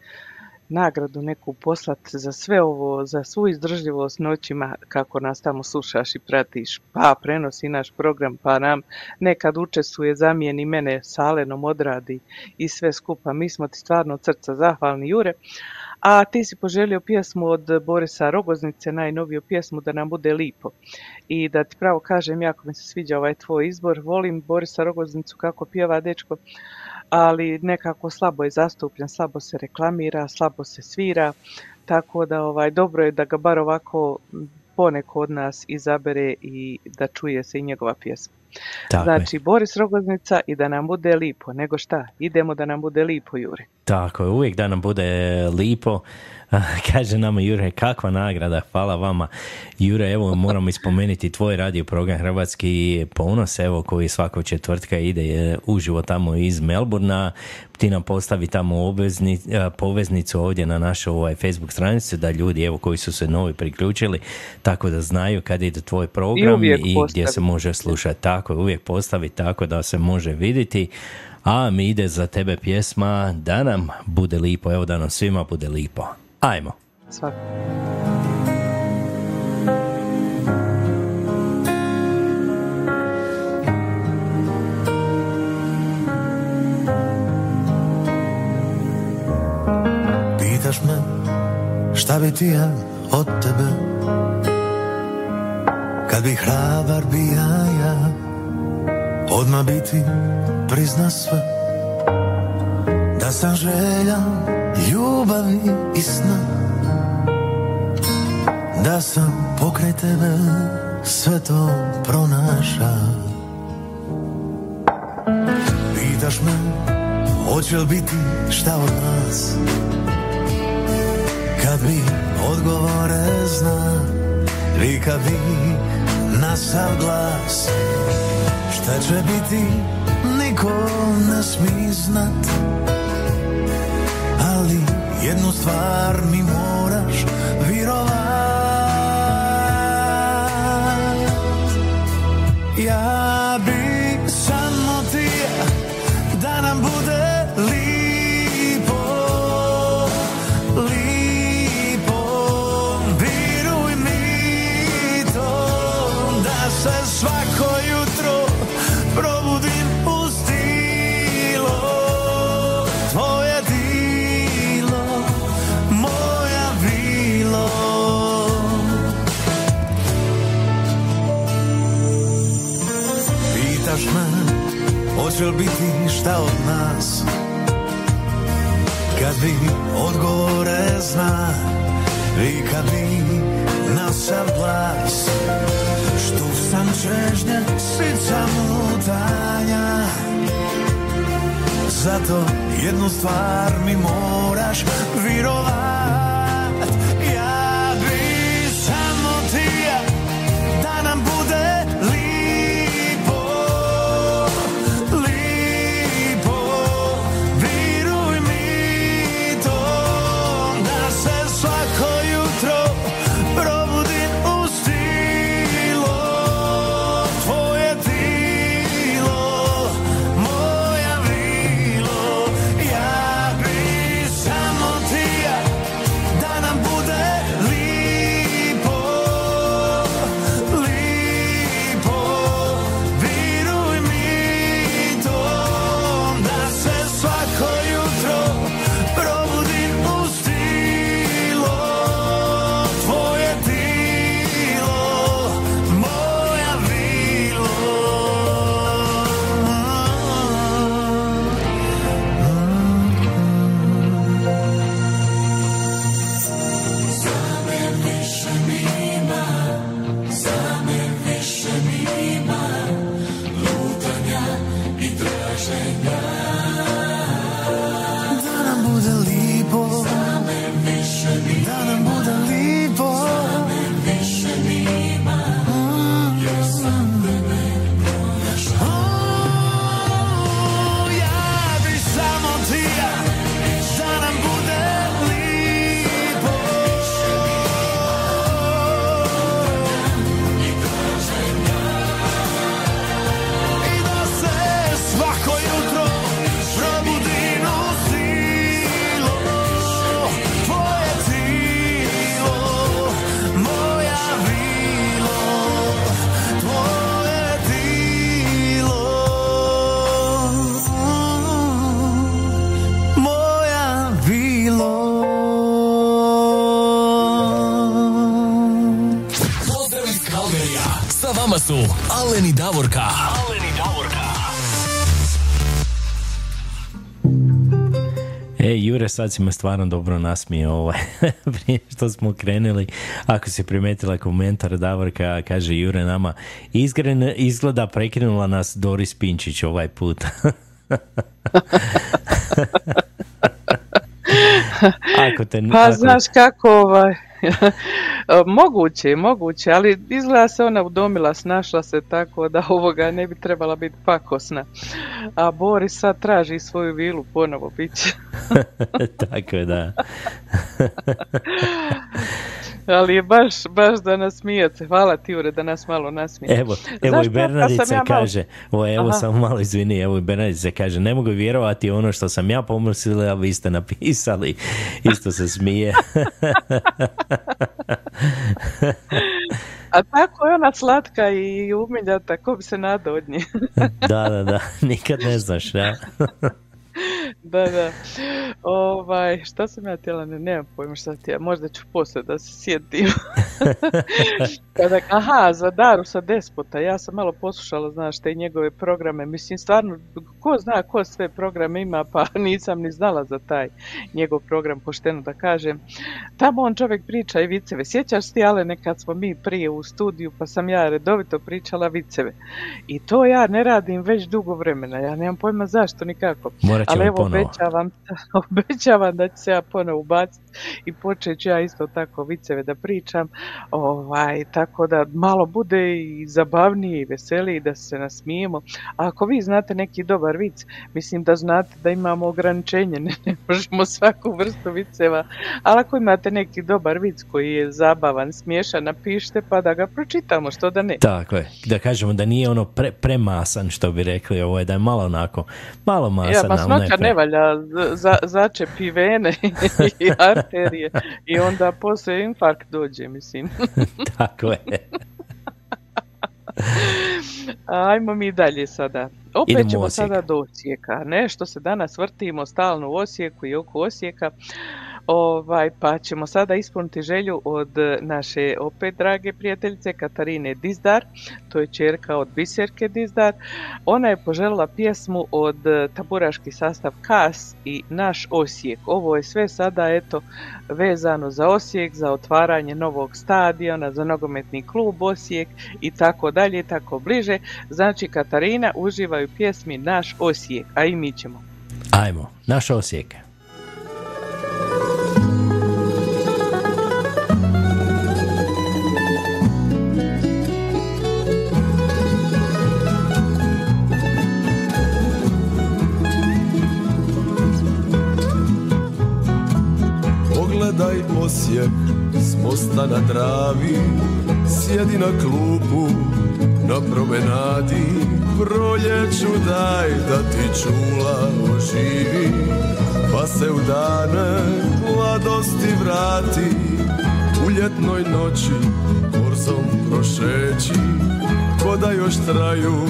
[0.69, 6.19] nagradu neku poslat za sve ovo, za svu izdržljivost noćima kako nas tamo slušaš i
[6.19, 8.81] pratiš, pa prenosi naš program, pa nam
[9.19, 12.19] nekad učestvuje, zamijeni mene sa Alenom, odradi
[12.57, 13.33] i sve skupa.
[13.33, 15.33] Mi smo ti stvarno od srca zahvalni, Jure.
[15.99, 20.69] A ti si poželio pjesmu od Borisa Rogoznice, najnoviju pjesmu da nam bude lipo.
[21.27, 23.99] I da ti pravo kažem, jako mi se sviđa ovaj tvoj izbor.
[24.03, 26.37] Volim Borisa Rogoznicu kako pjeva dečko,
[27.15, 31.33] ali nekako slabo je zastupljen, slabo se reklamira, slabo se svira,
[31.85, 34.17] tako da ovaj dobro je da ga bar ovako
[34.75, 38.33] poneko od nas izabere i da čuje se i njegova pjesma.
[38.89, 39.17] Tako je.
[39.17, 43.37] znači, Boris Rogoznica i da nam bude lipo, nego šta, idemo da nam bude lipo,
[43.37, 43.65] Jure.
[43.83, 45.09] Tako je, uvijek da nam bude
[45.57, 45.99] lipo.
[46.91, 49.27] Kaže nama Jure, kakva nagrada, hvala vama.
[49.79, 55.57] Jure, evo moramo ispomenuti tvoj radio program Hrvatski ponos, evo koji svakog četvrtka ide je,
[55.65, 57.31] uživo tamo iz Melburna.
[57.77, 59.39] Ti nam postavi tamo obvezni,
[59.77, 64.19] poveznicu ovdje na našu ovaj, Facebook stranicu da ljudi evo koji su se novi priključili
[64.61, 68.21] tako da znaju kad ide tvoj program uvijek i gdje se može slušati.
[68.21, 70.89] Tako je, uvijek postavi tako da se može vidjeti.
[71.43, 75.69] A mi ide za tebe pjesma da nam bude lipo, evo da nam svima bude
[75.69, 76.22] lipo.
[76.43, 76.71] Ajmo.
[77.09, 77.37] Svako.
[90.39, 91.01] Pitaš me
[91.95, 92.71] šta bi ti ja
[93.11, 93.69] od tebe
[96.09, 97.47] Kad bi hrabar bija
[97.81, 97.95] ja
[99.31, 100.01] Odmah bi ti
[100.69, 101.52] prizna sve
[103.23, 104.23] Da sam željan
[104.91, 105.59] ljubavi
[105.95, 106.37] i sna.
[108.85, 110.37] Da sam pokraj tebe
[111.03, 111.69] sve to
[112.03, 112.95] pronaša.
[115.95, 116.51] Pitaš me
[117.49, 118.15] hoće li biti
[118.49, 119.55] šta od nas?
[121.63, 122.01] Kad bi
[122.51, 124.01] odgovore zna
[124.79, 125.37] Vika bi
[126.41, 127.69] na sav glas.
[128.73, 129.63] Šta će biti
[130.39, 130.71] niko
[131.29, 132.92] ne smi znat
[135.23, 137.25] jednu stvar mi moraš
[137.67, 138.13] virovat.
[142.77, 143.22] Ja
[175.33, 177.23] Hoće li biti šta od nas.
[179.19, 179.53] Kad bi
[179.97, 181.49] odgovore zna
[182.43, 183.23] i kad bi
[183.95, 185.29] na sav glas.
[186.27, 190.05] Štuf sam čežnje sica mutanja
[191.89, 192.45] zato
[192.83, 194.85] jednu stvar mi moraš
[195.25, 195.82] virovat
[329.13, 330.99] sad si me stvarno dobro nasmio ovaj,
[331.55, 332.87] prije što smo krenuli.
[333.25, 336.33] Ako si primetila komentar Davorka, kaže Jure nama,
[336.73, 340.25] izgren, izgleda prekinula nas Doris Pinčić ovaj put.
[345.33, 347.15] ako te, Pa ako- znaš kako ovaj,
[348.57, 353.75] moguće, moguće, ali izgleda se ona udomila, snašla se tako da ovoga ne bi trebala
[353.75, 354.65] biti pakosna.
[355.35, 358.09] A Boris sad traži svoju vilu ponovo, bit će.
[359.29, 359.91] Tako je, da.
[362.85, 364.87] Ali je baš, baš da nas smijete.
[364.87, 366.59] Hvala ti Ure da nas malo nasmije.
[366.59, 369.13] Evo, evo Znaš i kad Bernardica ja malo- kaže, o, evo Aha.
[369.13, 373.25] samo malo izvini, evo i Bernardica kaže, ne mogu vjerovati ono što sam ja pomislila,
[373.25, 374.55] a vi ste napisali,
[375.03, 375.93] isto se smije.
[379.91, 383.39] A tako je ona slatka i umiljata, ko bi se nadao od nje.
[384.09, 385.95] da, da, da, nikad ne znaš, da.
[387.53, 387.91] da, da.
[388.63, 392.63] Ovaj, šta sam ja htjela, ne, nemam pojma šta ti možda ću poslije da se
[392.63, 393.07] sjetim.
[394.77, 399.57] Kada, aha, za Daru sa Despota, ja sam malo poslušala, znaš, te njegove programe, mislim,
[399.57, 399.97] stvarno,
[400.39, 403.69] ko zna ko sve programe ima, pa nisam ni znala za taj
[404.13, 405.79] njegov program, pošteno da kažem.
[406.37, 407.85] Tamo on čovjek priča i viceve.
[407.85, 412.33] Sjećaš ti, ale nekad smo mi prije u studiju, pa sam ja redovito pričala viceve.
[412.87, 416.51] I to ja ne radim već dugo vremena, ja nemam pojma zašto nikako.
[416.61, 417.43] Morat Ali evo, ponovo.
[417.43, 417.89] obećavam,
[418.49, 420.43] obećavam da ću se ja ponovo ubaciti
[420.85, 423.27] i počet ću ja isto tako viceve da pričam.
[423.71, 428.61] Ovaj, tako da malo bude i zabavnije i veselije da se nasmijemo.
[428.95, 433.35] A ako vi znate neki dobar vic, mislim da znate da imamo ograničenje, ne, ne
[433.47, 435.23] možemo svaku vrstu viceva,
[435.63, 440.51] ali ako imate neki dobar vic koji je zabavan, smiješan, napišite pa da ga pročitamo,
[440.51, 440.97] što da ne.
[440.99, 444.73] Tako je, da kažemo da nije ono pre, premasan, što bi rekli, ovo je da
[444.73, 445.43] je malo onako,
[445.85, 447.61] malo Ja, masan, ali masnoća ne valja,
[447.93, 449.33] za, začepi vene
[449.99, 450.89] i arterije
[451.25, 453.49] i onda poslije infarkt dođe, mislim.
[454.17, 454.59] Tako je.
[457.65, 459.09] Ajmo mi dalje sada.
[459.33, 460.07] Opet Idemo ćemo Osijek.
[460.07, 461.03] sada do Osijeka.
[461.05, 464.31] Nešto se danas vrtimo stalno u Osijeku i oko Osijeka.
[465.07, 467.69] Ovaj, pa ćemo sada ispuniti želju od
[468.01, 471.05] naše opet drage prijateljice Katarine Dizdar,
[471.49, 473.33] to je čerka od Biserke Dizdar.
[473.85, 478.79] Ona je poželjela pjesmu od e, taburaški sastav Kas i Naš Osijek.
[478.85, 480.21] Ovo je sve sada eto
[480.69, 485.47] vezano za Osijek, za otvaranje novog stadiona, za nogometni klub Osijek
[485.81, 487.37] i tako dalje i tako bliže.
[487.69, 491.43] Znači Katarina uživa u pjesmi Naš Osijek, a i mi ćemo.
[491.91, 493.22] Ajmo, naš Osijek.
[511.07, 511.69] Pogledaj Osijek
[512.13, 513.77] s mosta na Dravi
[514.47, 515.87] Sjedi na klupu
[516.67, 517.85] na promenadi.
[518.39, 522.31] Proljeću daj da ti čula oživi
[523.11, 524.39] Pa se u dane
[524.95, 526.55] mladosti vrati.
[527.47, 528.67] U ljetnoj noći
[529.11, 530.79] borzom prošeći
[531.63, 532.87] Ko da još traju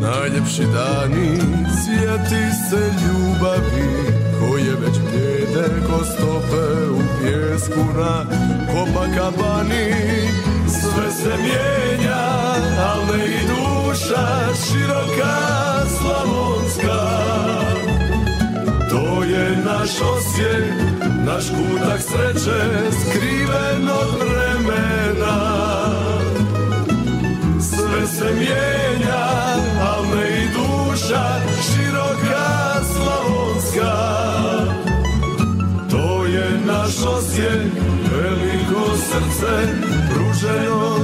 [0.00, 1.38] najljepši dani.
[1.84, 4.13] Sjeti se ljubavi
[4.80, 8.24] već blijede ko stope u pjesku na
[8.72, 9.94] Copacabani.
[10.68, 12.24] Sve se mijenja,
[12.88, 14.26] al ne i duša
[14.64, 15.36] široka
[15.98, 17.00] slavonska.
[18.90, 20.72] To je naš Osijek,
[21.26, 25.36] naš kutak sreće skriven od vremena.
[27.60, 29.26] Sve se mijenja,
[29.80, 31.93] al ne i duša široka
[37.34, 37.72] Osijek,
[38.12, 39.54] veliko srce
[40.10, 40.98] pruženo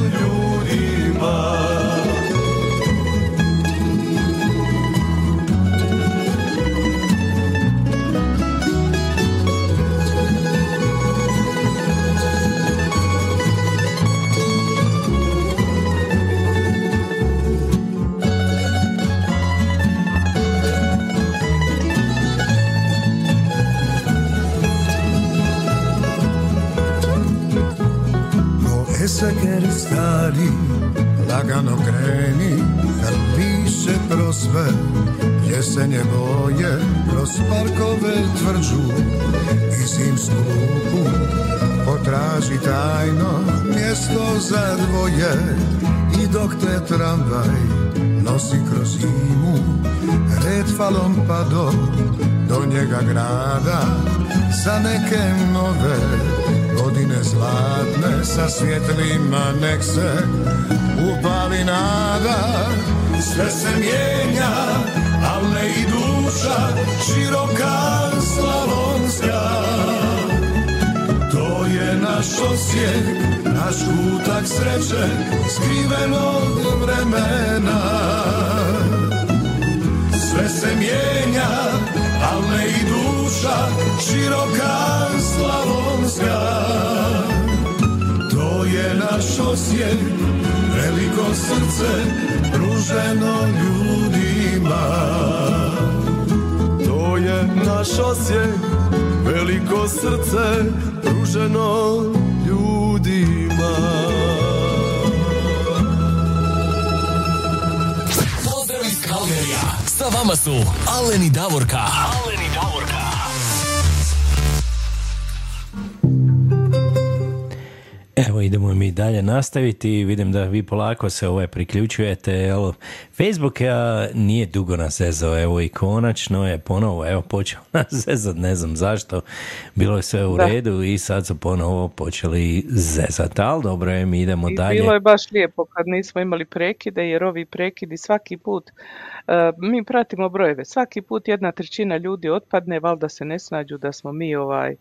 [44.51, 45.33] za dvoje
[46.23, 47.57] I dok te tramvaj
[48.25, 49.55] nosi kroz zimu
[50.45, 51.73] Red falom pa do,
[52.49, 53.81] do njega grada.
[54.65, 55.23] Za neke
[55.53, 55.97] nove
[56.77, 60.17] godine zlatne Sa svjetlima nek se
[60.99, 62.69] upali nada.
[63.35, 64.53] Sve se mijenja,
[65.35, 66.69] al ne i duša
[67.05, 69.51] Široka slavonska.
[71.33, 73.31] To je naš osijek,
[73.61, 75.05] naš kutak sreće,
[75.55, 77.81] skriven od vremena.
[80.13, 81.51] Sve se mijenja,
[82.33, 83.57] al ne i duša,
[84.07, 86.41] široka slavonska.
[88.31, 90.01] To je naš osijek,
[90.75, 91.93] veliko srce,
[92.53, 94.87] pruženo ljudima.
[96.87, 98.55] To je naš osijek,
[99.25, 100.65] veliko srce,
[101.03, 102.30] pruženo ljudima.
[110.21, 110.51] Vama su
[110.89, 111.77] Alen i Davorka.
[111.79, 113.01] Alen i Davorka.
[118.29, 122.73] Evo idemo mi dalje nastaviti, vidim da vi polako se ovaj priključujete, jel,
[123.17, 128.37] Facebook ja, nije dugo nas zezao, evo i konačno je ponovo, evo počeo nas zezat,
[128.37, 129.21] ne znam zašto,
[129.75, 130.47] bilo je sve u Da.
[130.47, 134.81] redu i sad su ponovo počeli zezat, ali dobro je, mi idemo I dalje.
[134.81, 138.71] bilo je baš lijepo kad nismo imali prekide jer ovi prekidi svaki put,
[139.59, 144.13] mi pratimo brojeve, svaki put jedna trećina ljudi otpadne, valjda se ne snađu da smo
[144.13, 144.77] mi ovaj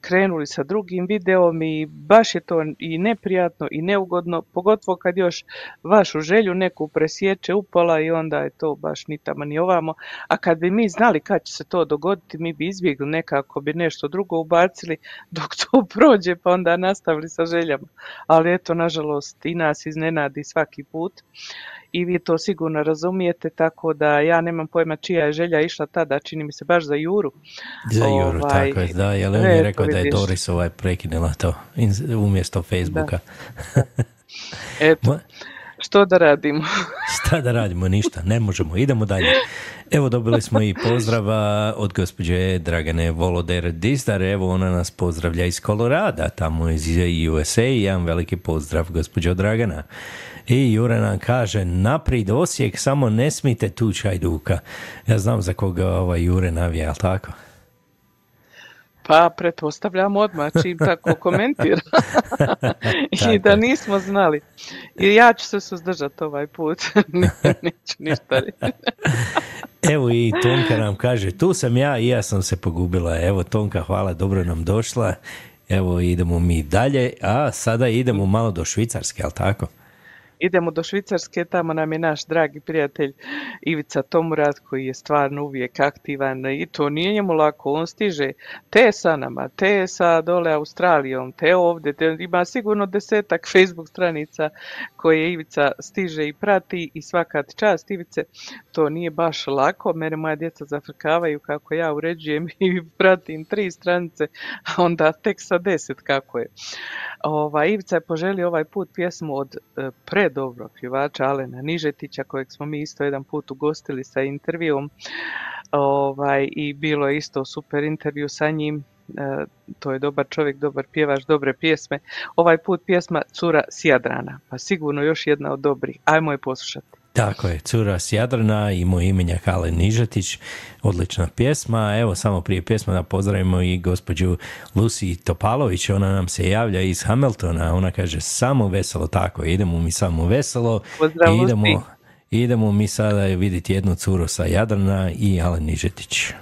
[0.00, 5.44] krenuli sa drugim videom i baš je to i neprijatno i neugodno, pogotovo kad još
[5.82, 9.94] vašu želju neku presječe upola i onda je to baš ni tamo ni ovamo.
[10.28, 13.74] A kad bi mi znali kad će se to dogoditi, mi bi izbjegli nekako bi
[13.74, 14.96] nešto drugo ubacili
[15.30, 17.86] dok to prođe pa onda nastavili sa željama.
[18.26, 21.12] Ali eto, nažalost, i nas iznenadi svaki put
[21.92, 26.18] i vi to sigurno razumijete, tako da ja nemam pojma čija je želja išla tada,
[26.18, 27.32] čini mi se baš za Juru.
[27.92, 30.10] Za Juru, Ovaj, tako je, da, jer on je rekao da je.
[30.10, 31.54] Doris ovaj prekinula to
[32.16, 33.18] umjesto Facebooka.
[34.90, 35.18] Eto,
[35.78, 36.64] što da radimo?
[37.16, 37.88] Šta da radimo?
[37.88, 38.76] Ništa, ne možemo.
[38.76, 39.26] Idemo dalje.
[39.90, 44.22] Evo dobili smo i pozdrava od gospođe Dragane Voloder Dizdar.
[44.22, 46.86] Evo ona nas pozdravlja iz Kolorada, tamo iz
[47.30, 47.62] USA.
[47.62, 49.82] Jedan veliki pozdrav gospođo Dragana.
[50.50, 54.58] I Jure nam kaže, naprijed Osijek, samo ne smijte tu Čajduka.
[55.06, 57.32] Ja znam za koga ovaj Jure navija, jel tako?
[59.06, 61.80] Pa pretpostavljam odmah čim tako komentira.
[63.34, 64.40] I da nismo znali.
[65.00, 66.78] I ja ću se suzdržati ovaj put.
[67.12, 67.30] Ne-
[67.62, 68.74] Neću ništa reći.
[69.82, 73.20] Evo i Tonka nam kaže, tu sam ja i ja sam se pogubila.
[73.20, 75.14] Evo Tonka, hvala, dobro nam došla.
[75.68, 79.66] Evo idemo mi dalje, a sada idemo malo do Švicarske, jel tako?
[80.40, 83.12] Idemo do Švicarske, tamo nam je naš dragi prijatelj
[83.62, 88.32] Ivica Tomurad koji je stvarno uvijek aktivan i to nije njemu lako, on stiže
[88.70, 94.50] te sa nama, te sa dole Australijom, te ovdje, ima sigurno desetak Facebook stranica
[94.96, 98.22] koje Ivica stiže i prati i svaka ti čast Ivice,
[98.72, 104.26] to nije baš lako, mene moja djeca zafrkavaju kako ja uređujem i pratim tri stranice,
[104.64, 106.46] a onda tek sa deset kako je.
[107.24, 109.90] Ova, Ivica je poželio ovaj put pjesmu od e,
[110.30, 114.90] predobrog pjevača Alena Nižetića kojeg smo mi isto jedan put ugostili sa intervjuom
[115.72, 118.84] ovaj, i bilo je isto super intervju sa njim.
[119.08, 119.44] E,
[119.78, 121.98] to je dobar čovjek, dobar pjevač, dobre pjesme.
[122.36, 123.82] Ovaj put pjesma Cura s
[124.48, 125.96] pa sigurno još jedna od dobrih.
[126.04, 126.99] Ajmo je poslušati.
[127.12, 130.38] Tako je, Cura s Jadrana i moj imenjak Alen Nižetić,
[130.82, 131.98] odlična pjesma.
[131.98, 134.36] Evo samo prije pjesma da pozdravimo i gospođu
[134.74, 139.92] Lucy Topalović, ona nam se javlja iz Hamiltona, ona kaže samo veselo, tako, idemo mi
[139.92, 140.80] samo veselo.
[140.98, 141.82] Pozdrav, i idemo,
[142.30, 146.32] idemo mi sada vidjeti jednu curu sa Jadrana i Alen Nižetić.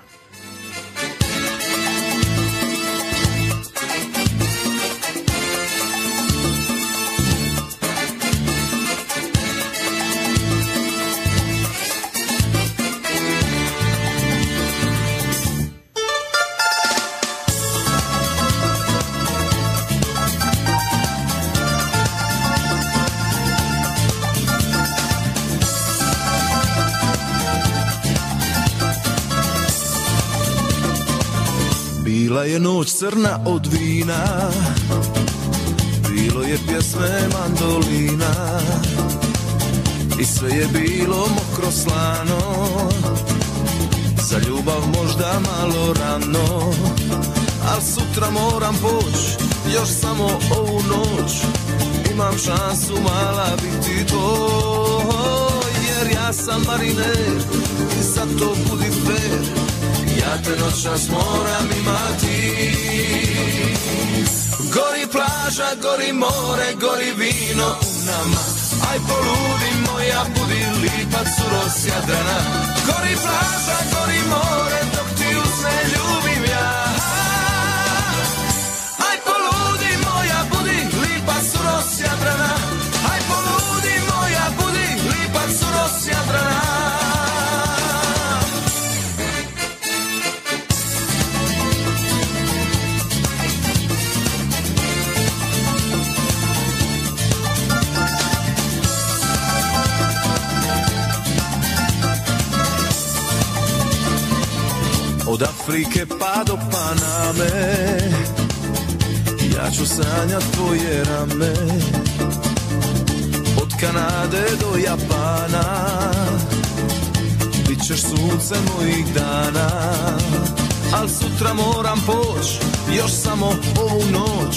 [32.39, 34.51] Bila je noć crna od vina.
[36.09, 38.60] Bilo je pjesme mandolina.
[40.20, 42.40] I sve je bilo mokro slano.
[44.28, 46.73] Za ljubav možda malo rano.
[47.74, 49.15] Al sutra moram poć
[49.74, 50.24] Još samo
[50.56, 51.32] ovu noć.
[52.12, 55.73] Imam šansu mala biti tvoj.
[55.89, 57.43] Jer ja sam mariner
[58.01, 59.68] I zato budi fair
[60.28, 62.36] Ja te noćas moram imati.
[64.74, 68.42] Gori plaža, gori more, gori vino u nama.
[68.90, 72.38] Aj poludi moja, budi lipac u s Jadrana
[72.86, 75.97] Gori plaža, gori more, dok ti uzne
[105.39, 107.51] Od Afrike pa do Paname.
[109.56, 111.52] Ja ću sanjat tvoje rame.
[113.62, 115.65] Od Kanade do Japana.
[117.69, 119.70] Bit ćeš sunce mojih dana.
[120.93, 122.59] Al sutra moram poć
[122.97, 123.47] Još samo
[123.81, 124.56] ovu noć.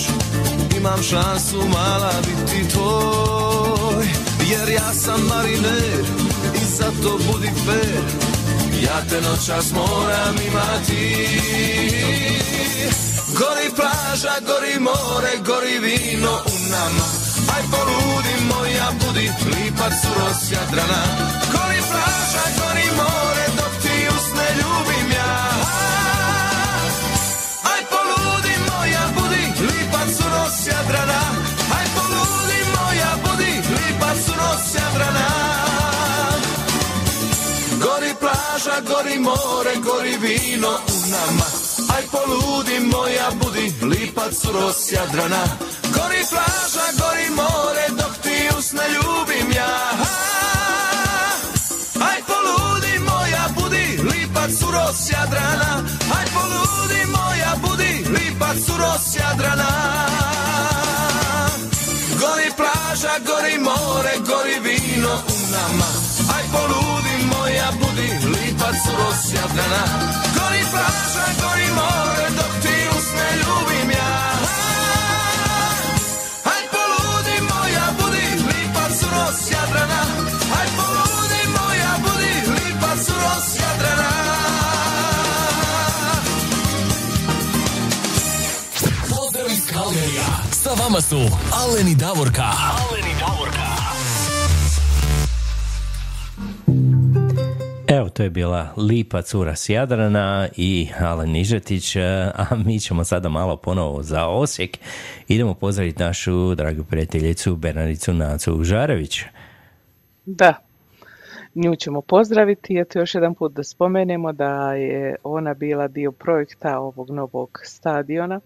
[0.77, 4.05] Imam šansu mala biti tvoj.
[4.51, 6.05] Jer ja sam mariner
[6.55, 8.40] I zato budi fair
[8.85, 11.27] ja te noćas moram imati.
[13.39, 17.05] Gori plaža, gori more, gori vino u nama.
[17.55, 21.03] Aj poludi moja, budi lipac u Jadrana
[21.51, 23.60] Gori plaža, gori more,
[38.87, 41.45] gori more, gori vino u nama.
[41.95, 45.43] Aj poludi moja, budi lipac u ros Jadrana.
[45.95, 49.73] Gori plaža, gori more, dok ti usne ljubim ja.
[52.09, 55.71] Aj poludi moja, budi lipac u ros Jadrana.
[56.17, 59.71] Aj poludi moja, budi lipac u ros Jadrana.
[62.21, 65.89] Gori plaža, gori more, gori vino u nama.
[66.35, 68.07] Aj poludi moja, budi
[68.71, 69.83] lipac u ros Jadrana
[70.35, 74.13] Gori plaža, gori more, dok ti usne ljubim ja
[76.43, 80.03] Aj poludi moja, budi lipac u ros Jadrana
[80.59, 84.11] Aj poludi moja, budi lipac u ros Jadrana
[89.09, 90.29] Pozdrav iz Kalgarija.
[90.63, 91.19] Sa vama su
[91.63, 92.43] Alen i Davorka.
[92.43, 93.10] Alen
[97.97, 101.95] Evo, to je bila Lipa Cura s Jadrana i Alen Nižetić,
[102.35, 104.77] a mi ćemo sada malo ponovo za Osijek.
[105.27, 109.21] Idemo pozdraviti našu dragu prijateljicu Bernardicu Nacu Žarević.
[110.25, 110.55] Da,
[111.55, 112.77] nju ćemo pozdraviti.
[112.79, 118.39] Eto još jedan put da spomenemo da je ona bila dio projekta ovog novog stadiona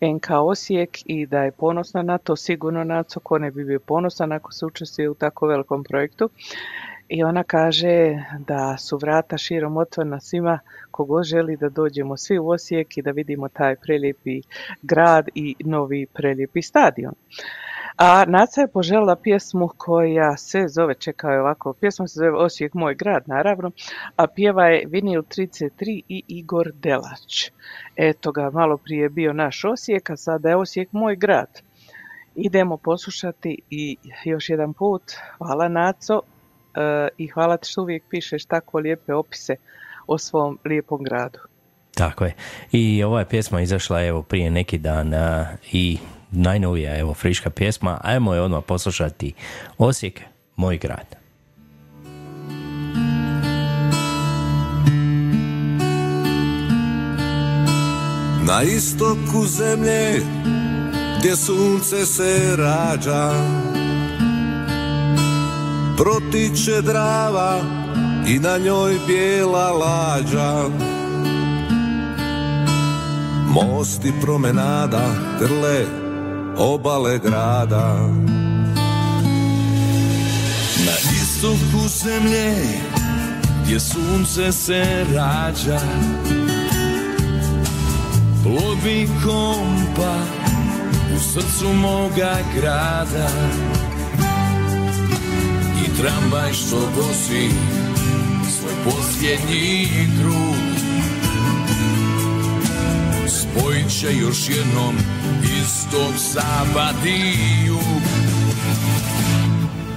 [0.00, 3.80] NK Osijek i da je ponosna na to, sigurno na to, ko ne bi bio
[3.80, 6.30] ponosan ako se učestvuje u tako velikom projektu.
[7.08, 10.58] I ona kaže da su vrata širom otvorena svima
[10.90, 14.42] kogo želi da dođemo svi u Osijek i da vidimo taj prelijepi
[14.82, 17.14] grad i novi prelijepi stadion.
[17.96, 22.94] A Naca je poželjela pjesmu koja se zove, čekaj ovako, pjesma se zove Osijek moj
[22.94, 23.70] grad, naravno,
[24.16, 27.50] a pjeva je Vinil 33 i Igor Delač.
[27.96, 31.62] Eto ga, malo prije je bio naš Osijek, a sada je Osijek moj grad.
[32.34, 35.02] Idemo poslušati i još jedan put,
[35.38, 36.22] hvala Naco
[37.16, 39.56] i hvala ti što uvijek pišeš tako lijepe opise
[40.06, 41.38] o svom lijepom gradu.
[41.94, 42.34] Tako je.
[42.72, 45.98] I ova je pjesma izašla evo prije neki dan a, i
[46.30, 48.00] najnovija evo friška pjesma.
[48.02, 49.34] Ajmo je odmah poslušati.
[49.78, 50.20] Osijek,
[50.56, 51.16] moj grad.
[58.46, 60.20] Na istoku zemlje
[61.18, 63.32] gdje sunce se rađa
[65.98, 67.60] Protiče drava
[68.26, 70.68] i na njoj bijela lađa.
[73.48, 75.84] Mosti promenada grle
[76.56, 77.96] obale grada.
[80.86, 82.54] Na istoku zemlje
[83.64, 85.80] gdje sunce se rađa
[88.42, 90.14] Plovi kompa
[91.16, 93.28] u srcu moga grada.
[93.84, 93.87] I
[95.98, 97.50] tramvaj što vozi
[98.50, 99.88] svoj posljednji
[100.20, 100.78] trud
[103.28, 104.96] Spojit će još jednom
[105.62, 106.14] istog
[107.66, 108.02] jug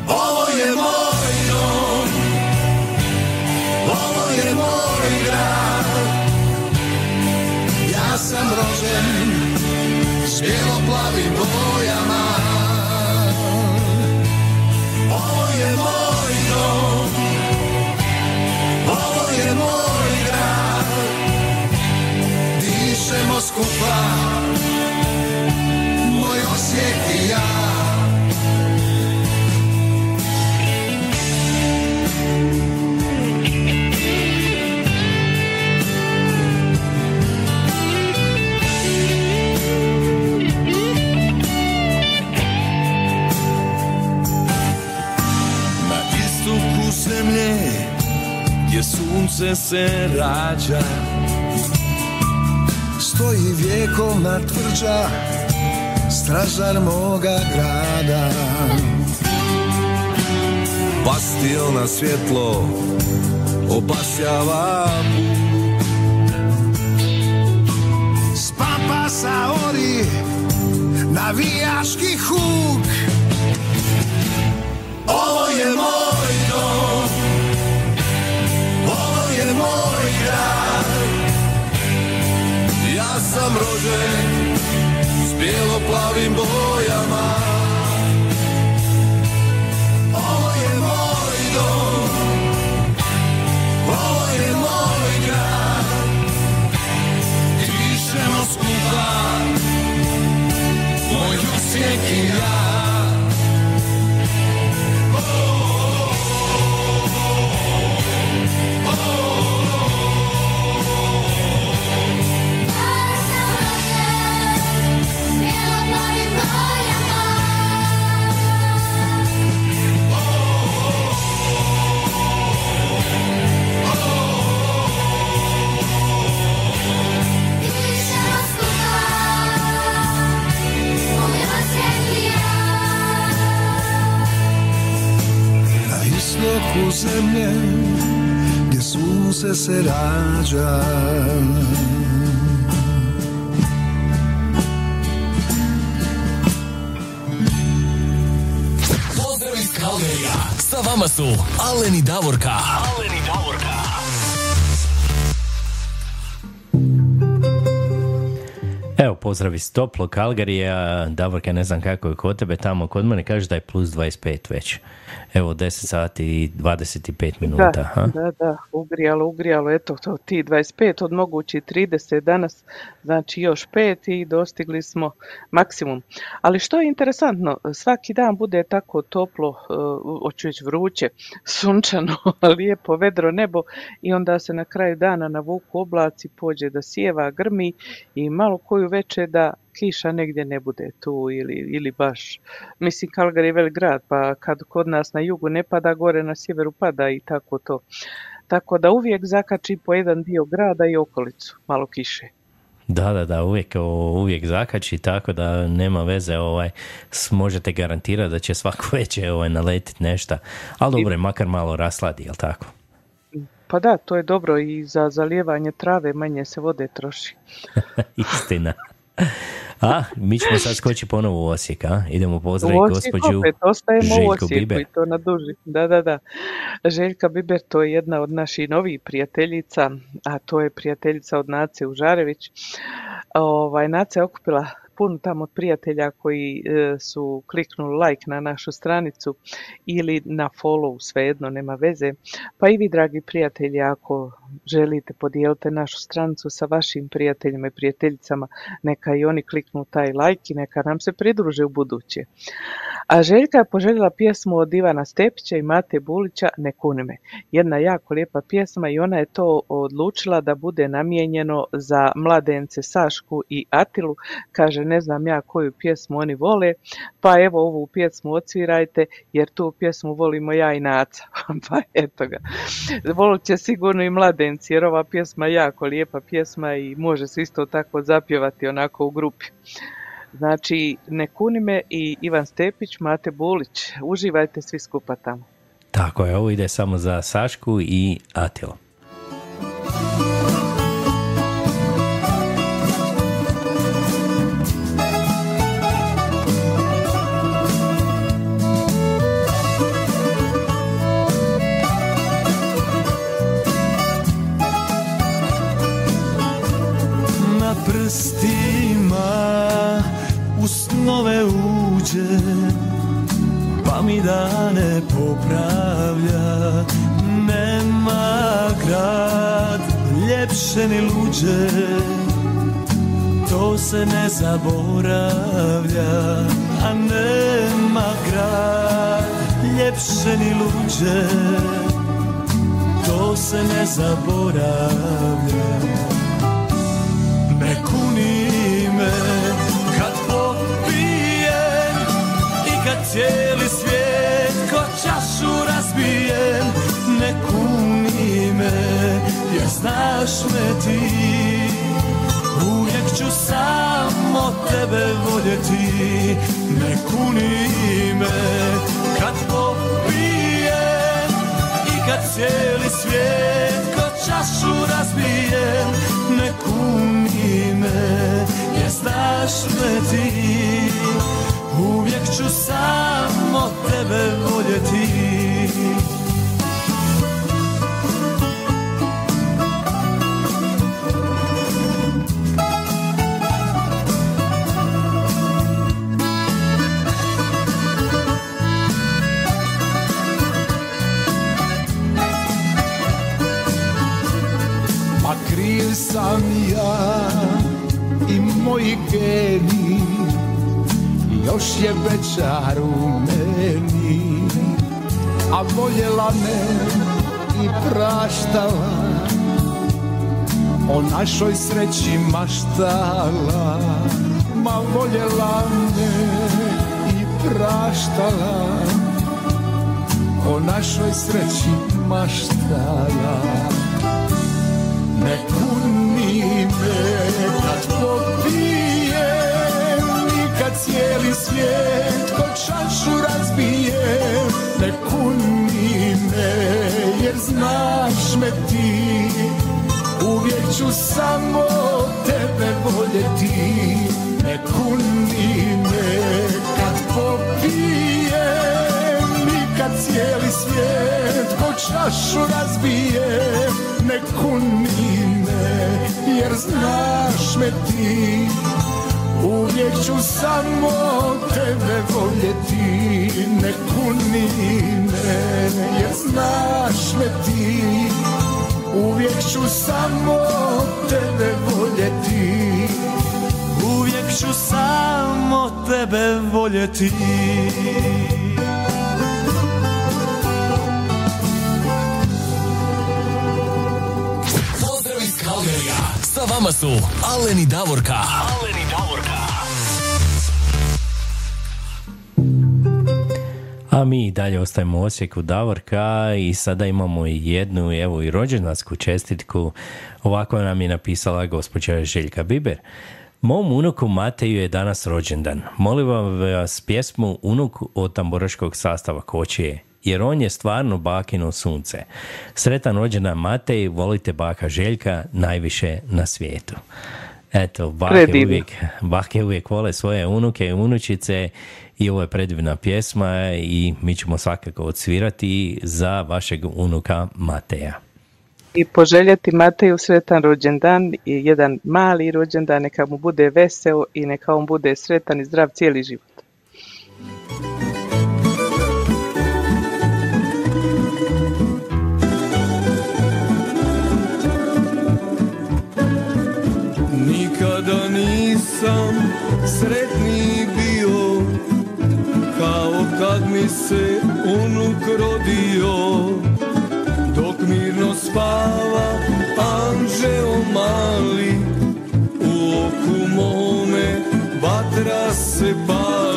[0.07, 2.09] Ovo je moj dom
[3.87, 5.85] Ovo je moj grad.
[7.91, 9.31] Ja sam rođen
[10.27, 12.30] s bijelo-plavim bojama
[15.61, 17.09] je moj dom.
[18.87, 20.87] Ovo je moj grad.
[22.61, 24.40] Dišemo skupa
[49.21, 50.81] sunce se rađa.
[52.99, 55.09] Stoji vjekovna tvrđa
[56.09, 58.29] Stražar moga grada.
[61.05, 62.69] Bastilna svjetlo
[63.69, 65.85] Obasjava put.
[68.35, 70.05] S papasa ori
[71.11, 72.85] Navijaški huk.
[75.07, 76.00] Ovo je moj
[83.33, 84.55] sam rođen
[85.27, 87.35] S bijelo-plavim bojama.
[90.13, 92.09] Ovo je moj dom
[93.87, 95.85] Ovo je moj grad.
[97.59, 99.11] Dišemo skupa
[101.11, 102.50] Moj Osijek i ja
[136.71, 137.49] istoku zemlje
[138.67, 140.83] Gdje sunce se rađa
[149.15, 150.33] Pozdrav iz Kalgerija.
[150.59, 151.25] Sa vama su
[151.59, 152.49] Alen i Davorka.
[152.49, 153.81] Alen i Davorka.
[158.97, 163.23] Evo, pozdrav iz toplo Kalgarija, Davorka, ne znam kako je kod tebe tamo, kod mene
[163.23, 164.79] kaže da je plus 25 već.
[165.33, 167.71] Evo, 10 sati i 25 minuta.
[167.71, 168.07] Da, ha?
[168.07, 172.63] da, da, ugrijalo, ugrijalo, eto to ti 25 od mogući 30 danas,
[173.03, 175.11] znači još 5 i dostigli smo
[175.51, 176.01] maksimum.
[176.41, 179.55] Ali što je interesantno, svaki dan bude tako toplo,
[180.23, 181.09] hoću reći vruće,
[181.59, 182.15] sunčano,
[182.57, 183.61] lijepo, vedro nebo
[184.01, 187.73] i onda se na kraju dana navuku oblaci, pođe da sjeva, grmi
[188.15, 192.39] i malo koju veče da kiša negdje ne bude tu ili, ili baš,
[192.79, 196.35] mislim Kalgar je velik grad pa kad kod nas na jugu ne pada, gore na
[196.35, 197.79] sjeveru pada i tako to.
[198.47, 202.27] Tako da uvijek zakači po jedan dio grada i okolicu, malo kiše.
[202.87, 203.75] Da, da, da, uvijek,
[204.15, 206.69] uvijek zakači, tako da nema veze, ovaj,
[207.31, 210.37] možete garantirati da će svako veće ovaj, naletiti nešto,
[210.77, 212.65] ali dobro, je, makar malo rasladi, jel tako?
[213.67, 217.35] Pa da, to je dobro i za zalijevanje trave manje se vode troši.
[218.15, 218.73] Istina.
[219.81, 222.03] A, mi ćemo sad skoči ponovo u Osijek, a?
[222.09, 224.81] Idemo U pozdraviti Osijek gospođu opet, ostajemo u Željku Osijeku Biber.
[224.81, 225.53] i to na duži.
[225.65, 226.17] Da, da, da.
[226.85, 229.91] Željka Biber to je jedna od naših novih prijateljica,
[230.25, 232.51] a to je prijateljica od Nace Užarević.
[233.35, 234.67] Ovaj, Naca je okupila
[234.97, 239.35] puno tamo prijatelja koji e, su kliknuli like na našu stranicu
[239.85, 242.13] ili na follow, svejedno, nema veze.
[242.57, 244.31] Pa i vi, dragi prijatelji, ako
[244.65, 248.47] želite podijelite našu stranicu sa vašim prijateljima i prijateljicama,
[248.83, 252.21] neka i oni kliknu taj like i neka nam se pridruže u buduće.
[253.07, 257.17] A Željka je poželjela pjesmu od Ivana Stepića i Mate Bulića Ne kuni me.
[257.51, 263.43] Jedna jako lijepa pjesma i ona je to odlučila da bude namijenjeno za mladence Sašku
[263.49, 264.15] i Atilu.
[264.51, 266.73] Kaže ne znam ja koju pjesmu oni vole,
[267.21, 271.23] pa evo ovu pjesmu odsvirajte jer tu pjesmu volimo ja i Naca.
[271.69, 272.37] pa eto ga.
[273.13, 277.41] Volit će sigurno i mladenci jer ova pjesma je jako lijepa pjesma i može se
[277.41, 279.45] isto tako zapjevati onako u grupi.
[280.33, 283.91] Znači, ne kuni me i Ivan Stepić, Mate Bulić.
[284.03, 285.43] Uživajte svi skupa tamo.
[285.91, 288.77] Tako je, ovo ide samo za Sašku i Atilo.
[323.91, 326.13] Se ne zaboravlja
[326.83, 329.23] a nema grad
[329.77, 331.27] ljepše ni luđe.
[333.05, 335.71] To se ne zaboravlja.
[337.59, 338.47] Ne kuni
[338.97, 339.11] me
[339.97, 341.97] kad popijem
[342.67, 346.65] i kad cijeli svijet ko čašu razbijem
[347.19, 348.71] ne kuni me
[349.53, 351.50] jer znaš me ti
[352.63, 356.35] uvijek ću samo tebe voljeti
[356.79, 358.27] ne kuni me.
[359.19, 361.31] Kad popijem
[361.87, 365.89] i kad cijeli svijet ko čašu razbijem
[366.37, 368.45] ne kuni me
[368.81, 370.91] jer znaš me ti.
[371.79, 375.31] Uvijek ću samo tebe voljeti
[396.21, 396.41] sam
[396.73, 397.29] ja
[398.29, 400.01] i moji geni
[401.45, 404.21] Još je večar u meni.
[405.53, 406.61] A voljela me
[407.63, 409.01] i praštala
[410.89, 413.79] O našoj sreći maštala.
[414.55, 415.63] Ma voljela
[415.95, 416.11] me
[417.09, 418.81] i praštala
[420.49, 421.69] O našoj sreći
[422.07, 423.37] maštala.
[425.23, 425.60] Ne kuni me
[427.87, 429.21] popijem
[430.27, 434.47] i kad cijeli svijet ko čašu razbijem
[434.79, 436.53] ne kuni me
[437.23, 439.29] jer znaš me ti.
[440.25, 441.65] Uvijek ću samo
[442.25, 443.95] tebe voljeti.
[444.43, 446.47] Ne kuni me
[446.77, 448.41] kad popijem
[449.47, 453.73] i kad cijeli svijet ko čašu razbijem
[454.07, 455.30] ne kuni me
[456.37, 458.47] jer znaš me ti
[459.43, 460.91] uvijek ću samo
[461.53, 463.41] tebe voljeti.
[463.61, 464.47] Ne kuni
[465.11, 467.83] me jer znaš me ti
[468.95, 470.37] uvijek ću samo
[471.09, 472.87] tebe voljeti.
[473.97, 477.11] Uvijek ću samo tebe voljeti
[486.61, 486.87] vama su
[487.23, 488.13] Alen i Davorka.
[488.13, 489.31] Alen i Davorka.
[493.89, 498.95] A mi i dalje ostajemo u Osijeku Davorka i sada imamo jednu evo i rođendansku
[498.95, 499.71] čestitku.
[500.23, 502.77] Ovako nam je napisala gospođa Željka Biber.
[503.41, 505.61] Mom unuku Mateju je danas rođendan.
[505.77, 512.03] Molim vas pjesmu Unuk od tamburaškog sastava Kočije, jer on je stvarno bakino sunce.
[512.55, 516.75] Sretan rođendan Matej, volite baka Željka najviše na svijetu.
[517.53, 518.65] Eto, bake uvijek,
[519.01, 521.49] bake uvijek vole svoje unuke i unučice
[521.97, 527.99] i ovo je predivna pjesma i mi ćemo svakako odsvirati za vašeg unuka Mateja.
[528.73, 534.55] I poželjeti Mateju sretan rođendan i jedan mali rođendan, neka mu bude veseo i neka
[534.55, 536.30] on bude sretan i zdrav cijeli život.
[548.81, 549.15] Nisam
[549.79, 551.41] sretniji bio
[552.59, 556.27] Kao kad mi se unuk rodio.
[557.35, 559.19] Dok mirno spava
[559.57, 561.55] anđeo mali
[562.41, 564.21] U oku mome
[564.61, 566.30] vatra se pali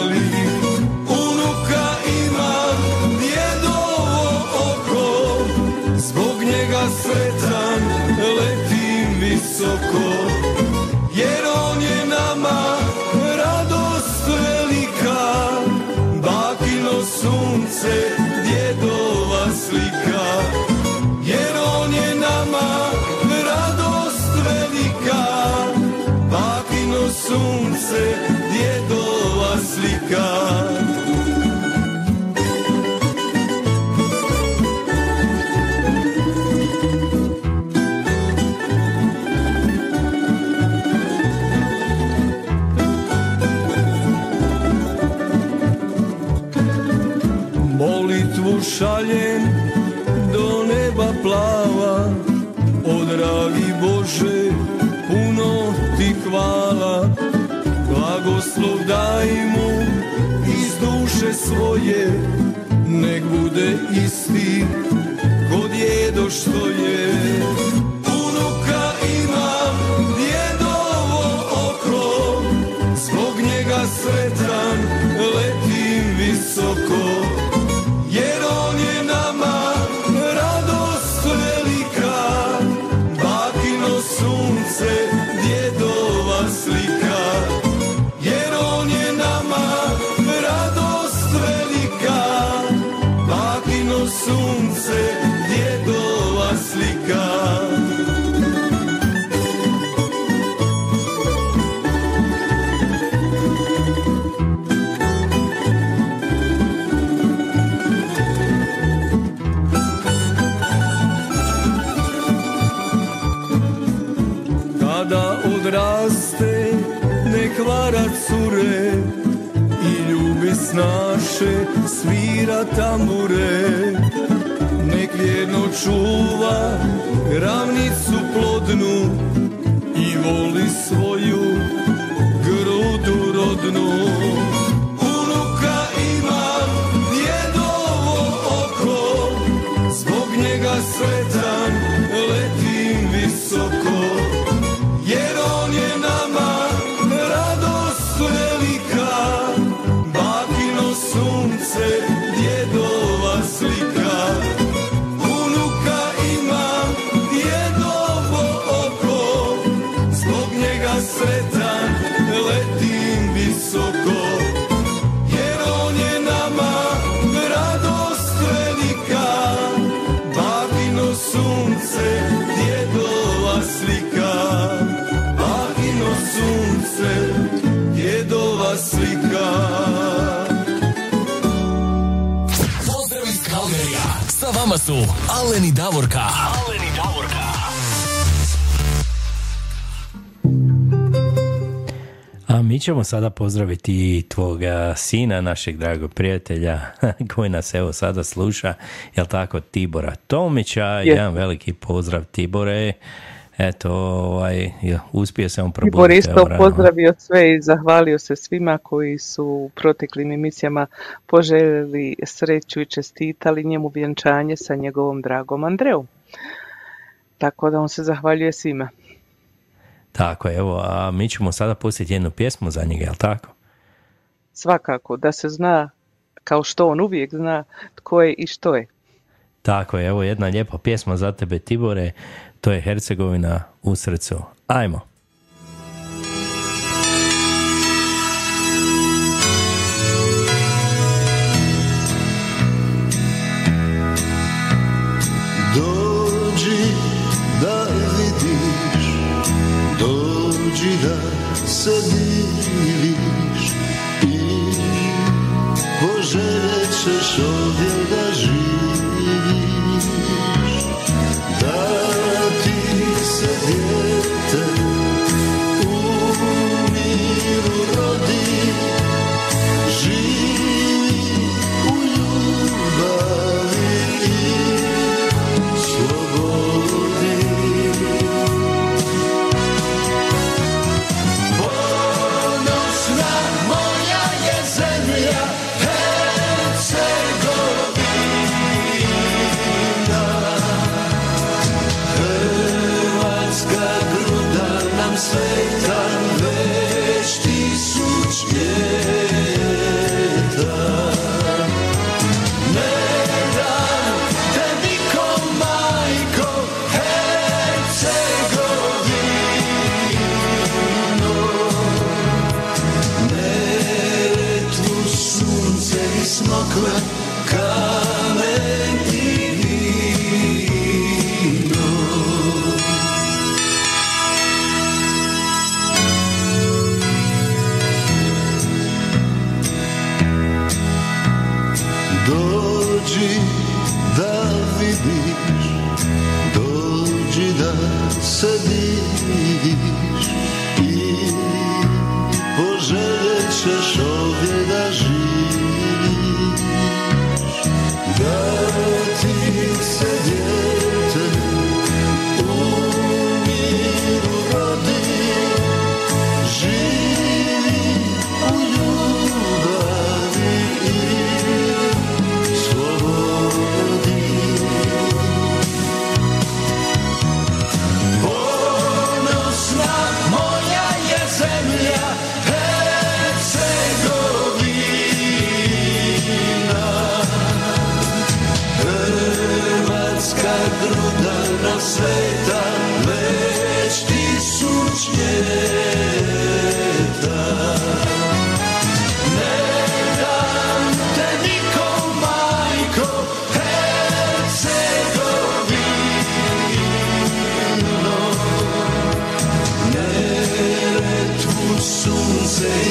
[27.85, 28.17] sunce,
[28.51, 30.64] djedova slika
[63.97, 64.65] isti
[65.51, 67.34] ko djedo što je
[120.75, 121.55] snaše
[121.87, 123.93] svira tambure.
[124.85, 126.79] Nek vjerno čuva
[127.41, 128.97] ravnicu plodnu
[129.97, 131.45] I voli svoju
[132.45, 133.91] grudu rodnu
[184.75, 186.21] vama su Aleni Davorka.
[186.21, 187.45] Aleni Davorka.
[192.47, 196.81] A mi ćemo sada pozdraviti i tvoga sina, našeg dragog prijatelja,
[197.35, 198.75] koji nas evo sada sluša,
[199.17, 200.87] jel tako, Tibora Tomića.
[200.87, 202.93] Jedan veliki pozdrav Tibore.
[203.59, 204.71] Eto, ovaj,
[205.13, 205.97] uspio se on probuditi.
[205.97, 210.87] Tibor isto pozdravio sve i zahvalio se svima koji su u proteklim emisijama
[211.27, 216.09] poželjeli sreću i čestitali njemu vjenčanje sa njegovom dragom Andreom.
[217.39, 218.89] Tako da on se zahvaljuje svima.
[220.13, 223.49] Tako, evo, a mi ćemo sada pustiti jednu pjesmu za njega, jel tako?
[224.53, 225.91] Svakako da se zna,
[226.45, 227.65] kao što on uvijek zna,
[227.95, 228.87] tko je i što je.
[229.63, 232.13] Tako je, evo jedna lijepa pjesma za tebe Tibore,
[232.65, 234.43] to je Hercegovina u srcu.
[234.67, 235.01] Ajmo.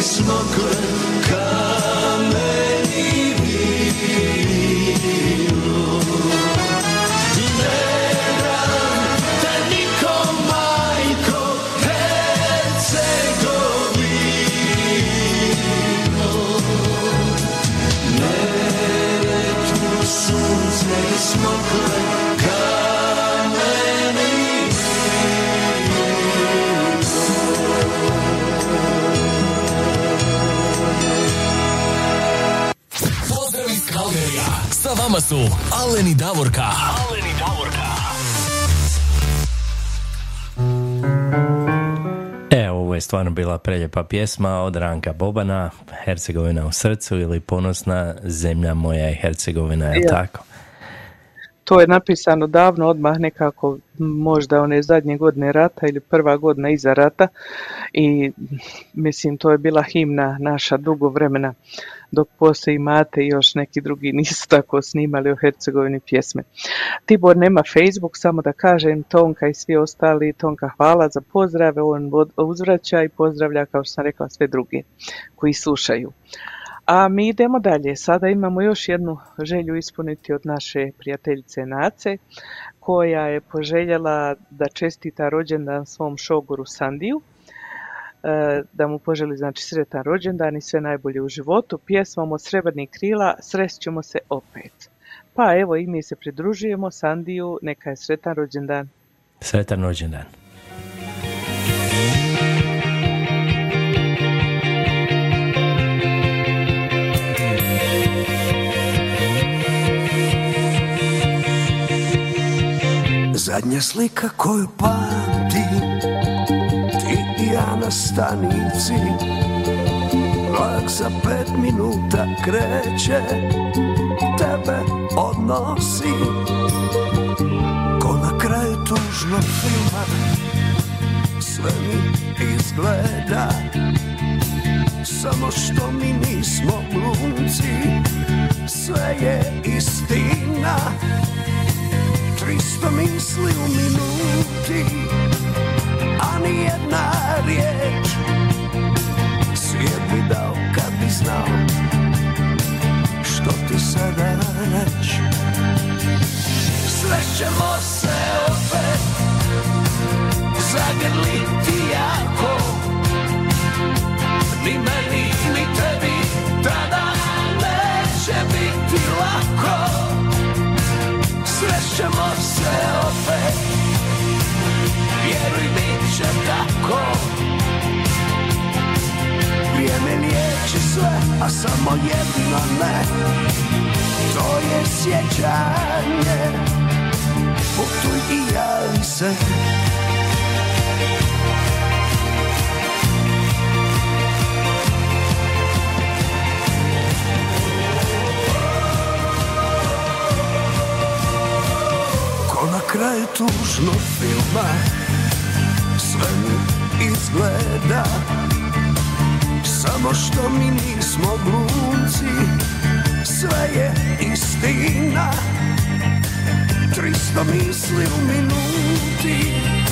[0.03, 0.82] Sunce
[36.03, 36.61] Alen i Davorka.
[36.61, 37.87] Alen i Davorka.
[42.51, 45.69] E, ovo je stvarno bila preljepa pjesma od Ranka Bobana,
[46.03, 50.09] Hercegovina u srcu ili ponosna zemlja moja je Hercegovina, je Ja.
[50.09, 50.43] tako?
[51.63, 56.93] To je napisano davno, odmah nekako možda one zadnje godine rata ili prva godina iza
[56.93, 57.27] rata
[57.93, 58.31] i
[58.93, 61.53] mislim to je bila himna naša dugo vremena
[62.13, 66.43] dok postoji Mate i još neki drugi nisu tako snimali o Hercegovini pjesme.
[67.05, 72.11] Tibor nema Facebook, samo da kažem Tonka i svi ostali, Tonka hvala za pozdrave, on
[72.37, 74.81] uzvraća i pozdravlja kao što sam rekla sve druge
[75.35, 76.11] koji slušaju.
[76.85, 77.95] A mi idemo dalje.
[77.95, 82.17] Sada imamo još jednu želju ispuniti od naše prijateljice Nace,
[82.79, 87.21] koja je poželjela da čestita rođendan svom šogoru Sandiju,
[88.73, 91.77] da mu poželi znači sretan rođendan i sve najbolje u životu.
[91.77, 94.89] Pjesmom od Srebrnih krila srećemo se opet.
[95.33, 98.89] Pa evo i mi se pridružujemo Sandiju, neka je sretan rođendan.
[99.41, 100.23] Sretan rođendan.
[113.35, 115.32] Zadnja slika koju i
[117.53, 118.97] ja na stanici.
[120.49, 123.21] Vlak za pet minuta kreće
[124.37, 124.79] Tebe
[125.17, 126.13] odnosi.
[128.01, 130.03] Ko na kraju tužnog filma
[131.39, 133.49] Sve mi izgleda.
[135.05, 137.73] Samo što mi nismo glumci
[138.67, 140.77] Sve je istina.
[142.39, 145.32] Tristo misli u minuti
[146.53, 147.11] A nijedna
[147.45, 148.07] riječ.
[149.55, 151.47] Svijet bi dao kad bi znao
[153.23, 154.35] Što ti sada
[154.73, 155.07] reć
[156.87, 158.15] Srećemo se
[158.47, 158.99] opet
[160.71, 162.57] Zagrliti jako.
[164.65, 166.13] Ni meni ni tebi
[166.63, 167.05] Tada
[167.55, 169.89] neće biti lako.
[171.45, 172.69] Srećemo se
[173.01, 173.82] opet
[176.17, 176.99] Će tako.
[179.73, 183.03] Vrijeme liječi sve, a samo jedno ne.
[184.33, 186.51] To je sjećanje.
[187.75, 189.33] Putuj i javi se.
[202.87, 205.02] Kraju tužnog filma
[206.41, 208.03] Mi izgleda
[209.63, 212.25] Samo što mi nismo glumci.
[213.25, 213.93] Sve je
[214.33, 215.31] istina
[216.95, 219.82] Tristo misli u minuti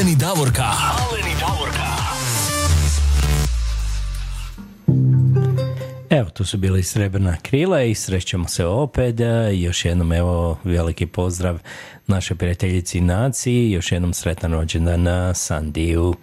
[0.00, 0.62] Alen i Davorka.
[0.62, 1.86] Alen i Davorka.
[6.10, 9.16] Evo, tu su bili srebrna krila i srećemo se opet.
[9.54, 11.58] Još jednom, evo, veliki pozdrav
[12.06, 13.70] našoj prijateljici Naciji.
[13.70, 16.14] Još jednom sretan rođendan na Sandiju.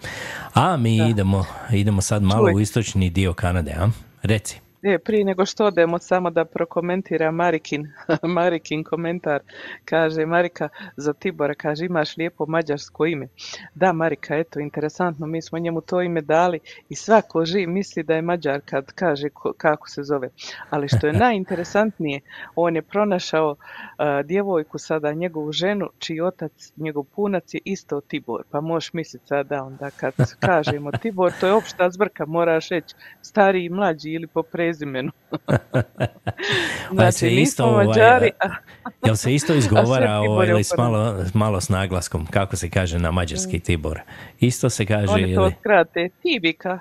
[0.54, 2.54] A mi idemo, idemo sad malo Čuj.
[2.54, 3.88] u istočni dio Kanade, a?
[4.22, 4.67] Reci.
[4.82, 7.92] E, prije nego što odemo, samo da prokomentira Marikin,
[8.36, 9.40] Marikin komentar.
[9.84, 13.28] Kaže, Marika, za Tibora, kaže, imaš lijepo mađarsko ime.
[13.74, 18.14] Da, Marika, eto, interesantno, mi smo njemu to ime dali i svako živ misli da
[18.14, 20.28] je Mađar kad kaže ko- kako se zove.
[20.70, 22.20] Ali što je najinteresantnije,
[22.56, 23.56] on je pronašao
[23.98, 28.42] a, djevojku sada, njegovu ženu, čiji otac, njegov punac je isto Tibor.
[28.50, 30.14] Pa možeš misliti sada onda kad
[30.46, 35.10] kažemo Tibor, to je opšta zbrka, moraš reći stariji i mlađi ili po prezimenu.
[36.96, 38.48] Pa se nismo isto, ovaj, Mađari, a-
[39.06, 40.90] Jel se isto izgovara ovaj, ili s upadno.
[40.92, 44.00] malo, malo s naglaskom, kako se kaže na mađarski Tibor?
[44.40, 46.78] Isto se kaže Oni to ili skrate, Tibika.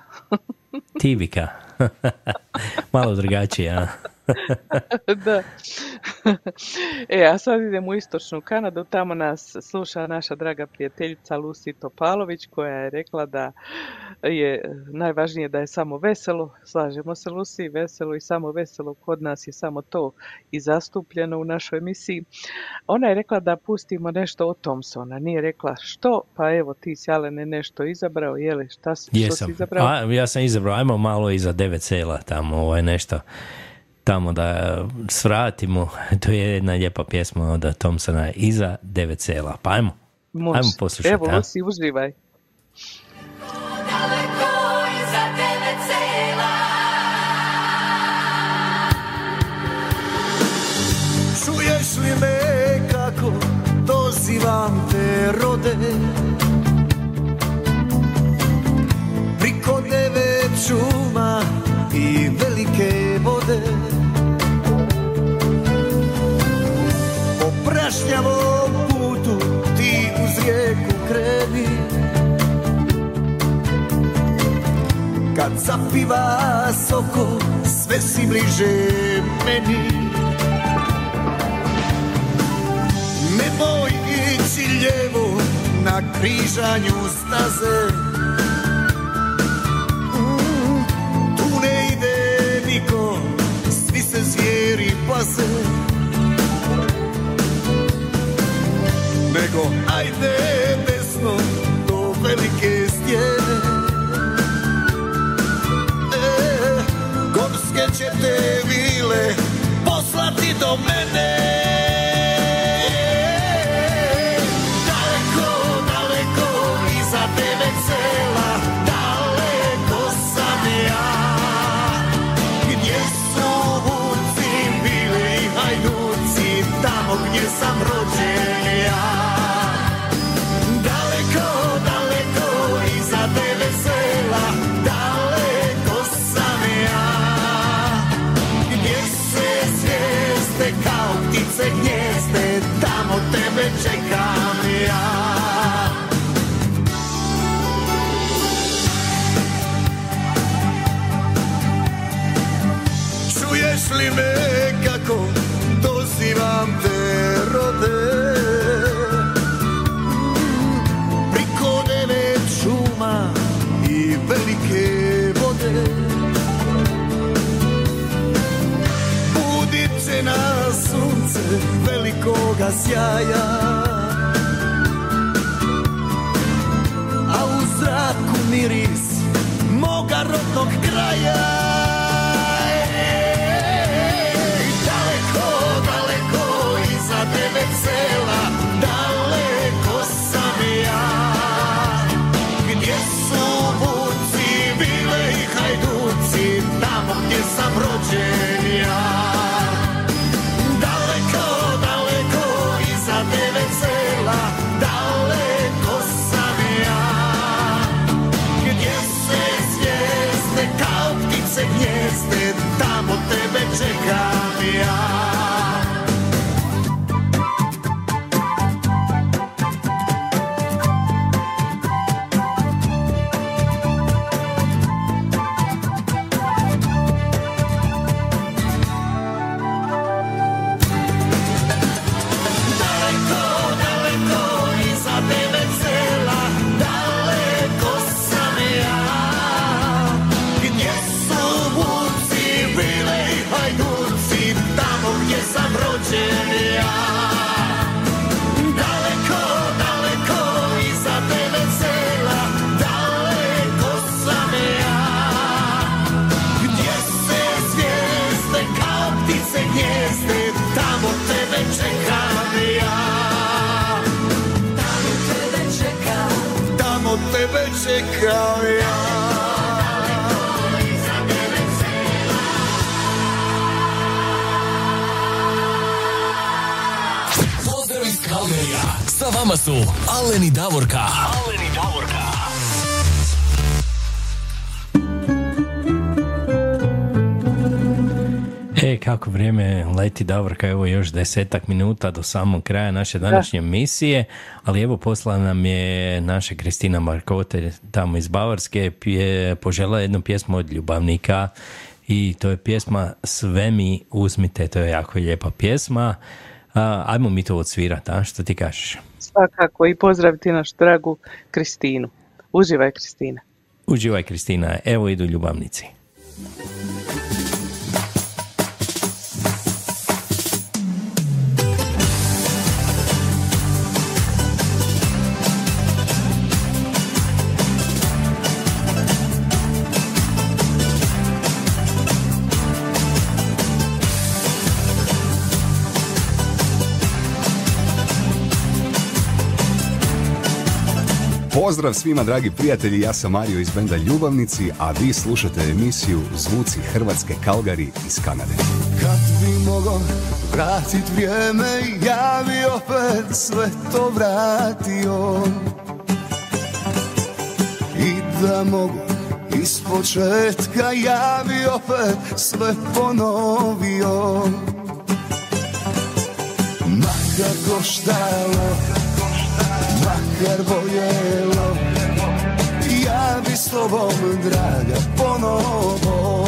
[1.00, 1.48] Tivika.
[2.94, 3.88] malo drugačije, a?
[5.26, 5.44] Da.
[7.10, 12.46] E, a sad idemo u istočnu Kanadu, tamo nas sluša naša draga prijateljica Lucy Topalović
[12.46, 13.52] koja je rekla da
[14.24, 19.48] je najvažnije da je samo veselo, slažemo se Lucy, veselo i samo veselo, kod nas
[19.48, 20.12] je samo to
[20.52, 22.24] i zastupljeno u našoj emisiji.
[22.88, 27.12] Ona je rekla da pustimo nešto od Thompsona, nije rekla što, pa evo ti si
[27.12, 29.52] Alene nešto izabrao, jeli šta si, što si Jesam.
[29.52, 29.88] izabrao?
[29.88, 33.20] A, ja sam izabrao, ajmo malo iza devet sela tamo, ovaj nešto
[34.08, 34.78] tamo da
[35.10, 35.90] svratimo,
[36.22, 39.98] to je jedna lijepa pjesma od Thompsona, iza devet sela, pa ajmo,
[40.34, 40.60] Može.
[40.60, 41.14] ajmo poslušati.
[41.14, 41.38] Evo, a?
[41.38, 42.12] Lucy, uživaj.
[51.46, 52.40] Čuješ li me
[52.92, 53.32] kako
[53.88, 55.76] dozivam te rode
[75.38, 78.90] Kad zapiva soko sve si bliže
[79.46, 79.90] meni.
[83.38, 83.92] Nemoj
[84.34, 85.42] ići lijevo
[85.84, 87.94] na križanju staze.
[90.14, 90.86] Mm,
[91.38, 93.18] Tu ne ide niko,
[93.70, 95.48] svi se zvijeri paze.
[99.34, 100.38] Nego ajde
[100.88, 101.38] desno
[101.88, 102.77] do velike
[108.22, 109.22] tej chvíle
[109.86, 111.67] poslať ti do mene.
[143.76, 144.27] Tebe
[172.68, 173.46] velikoga sjaja.
[177.30, 179.22] A u zraku miris
[179.72, 181.57] moga rodnog kraja
[267.48, 269.28] tebe čekam ja
[277.66, 278.82] Pozdrav iz Kalgerija.
[279.08, 279.74] Sa vama su
[280.08, 280.98] Alen i Davorka.
[280.98, 281.37] Alen i Davorka.
[288.98, 294.26] E, kako vrijeme leti Davorka, evo još desetak minuta do samog kraja naše današnje misije,
[294.64, 300.58] ali evo posla nam je naša Kristina Markote tamo iz Bavarske, pje, požela jednu pjesmu
[300.58, 301.50] od ljubavnika
[302.08, 306.16] i to je pjesma Sve mi uzmite, to je jako lijepa pjesma.
[306.74, 308.98] A, ajmo mi to odsvirati, a što ti kažeš?
[309.20, 311.18] Svakako i pozdraviti našu dragu
[311.52, 312.10] Kristinu.
[312.52, 313.42] Uživaj Kristina.
[313.88, 315.86] Uživaj Kristina, evo idu ljubavnici.
[341.62, 346.80] Pozdrav svima dragi prijatelji, ja sam Mario iz benda Ljubavnici, a vi slušate emisiju Zvuci
[346.80, 348.54] Hrvatske Kalgari iz Kanade.
[349.02, 350.02] Kad bi mogo
[350.54, 355.42] vratit vrijeme Ja bi opet sve to vratio
[358.00, 359.00] I da mogu
[359.62, 364.42] iz početka Ja bi opet sve ponovio
[366.86, 368.78] Makar koštalo
[370.06, 371.78] Makar boljelo
[373.06, 374.12] Ja bi s tobom
[374.44, 376.48] draga ponovo.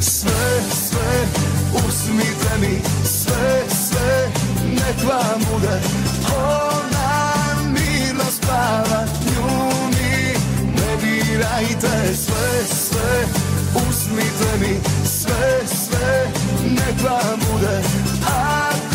[0.00, 1.26] Sve, sve,
[1.86, 4.30] uzmite mi sve, sve,
[4.70, 5.80] nek vam bude.
[6.36, 9.46] Ona mirno spava, nju
[9.88, 10.34] mi
[10.76, 13.26] ne dirajte Sve, sve,
[13.88, 16.26] uzmite mi sve, sve,
[16.70, 17.82] nek vam bude.
[18.26, 18.91] Ako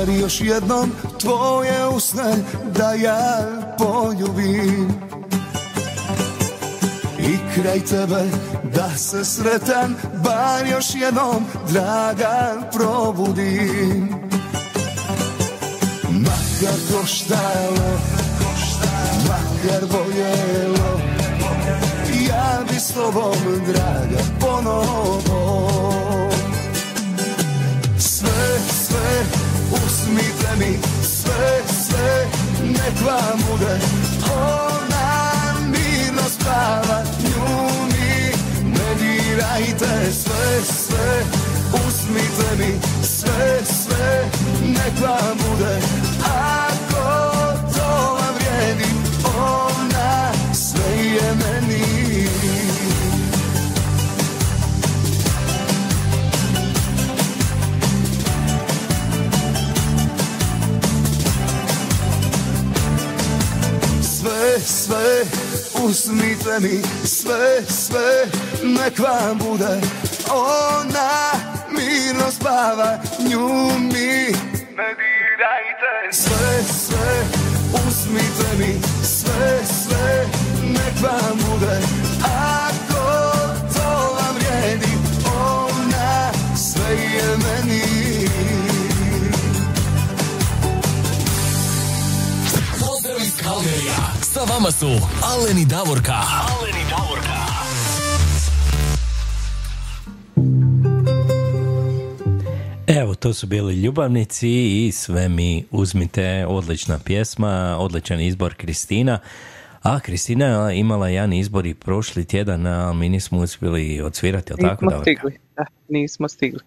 [0.00, 2.34] bar još jednom tvoje usne
[2.76, 3.46] da ja
[3.78, 4.88] poljubim.
[7.18, 8.22] I kraj tebe
[8.74, 9.94] da se sretan
[10.24, 14.08] bar još jednom draga probudim.
[16.10, 17.98] Makar koštalo,
[19.28, 21.00] makar boljelo
[22.28, 23.34] Ja bi s tobom
[23.66, 25.70] draga ponovo.
[27.98, 32.26] Sve, sve, uzmite mi sve, sve,
[32.64, 33.78] nek vam bude.
[34.32, 38.32] Ona mirno spava, nju mi
[38.70, 40.12] ne dirajte.
[40.12, 41.24] Sve, sve,
[41.86, 44.30] uzmite mi sve, sve,
[44.66, 45.80] nek vam bude.
[46.24, 46.79] Ako
[64.64, 65.24] sve
[65.84, 68.26] Uzmite mi sve, sve
[68.62, 69.80] Nek vam bude
[70.30, 71.10] Ona
[71.70, 74.34] mirno spava Nju mi.
[74.76, 76.12] Ne dirajte.
[76.12, 76.49] Sve
[94.60, 94.86] vama su
[95.22, 96.12] Alen i Davorka.
[96.12, 97.38] Alen i Davorka.
[102.86, 104.48] Evo, to su bili ljubavnici
[104.86, 109.18] i sve mi uzmite, odlična pjesma, odličan izbor Kristina.
[109.82, 114.68] A Kristina je imala jedan izbor i prošli tjedan, a mi nismo uspjeli odsvirati, jel
[114.68, 114.84] tako?
[114.84, 116.60] Nismo stigli, da, nismo stigli.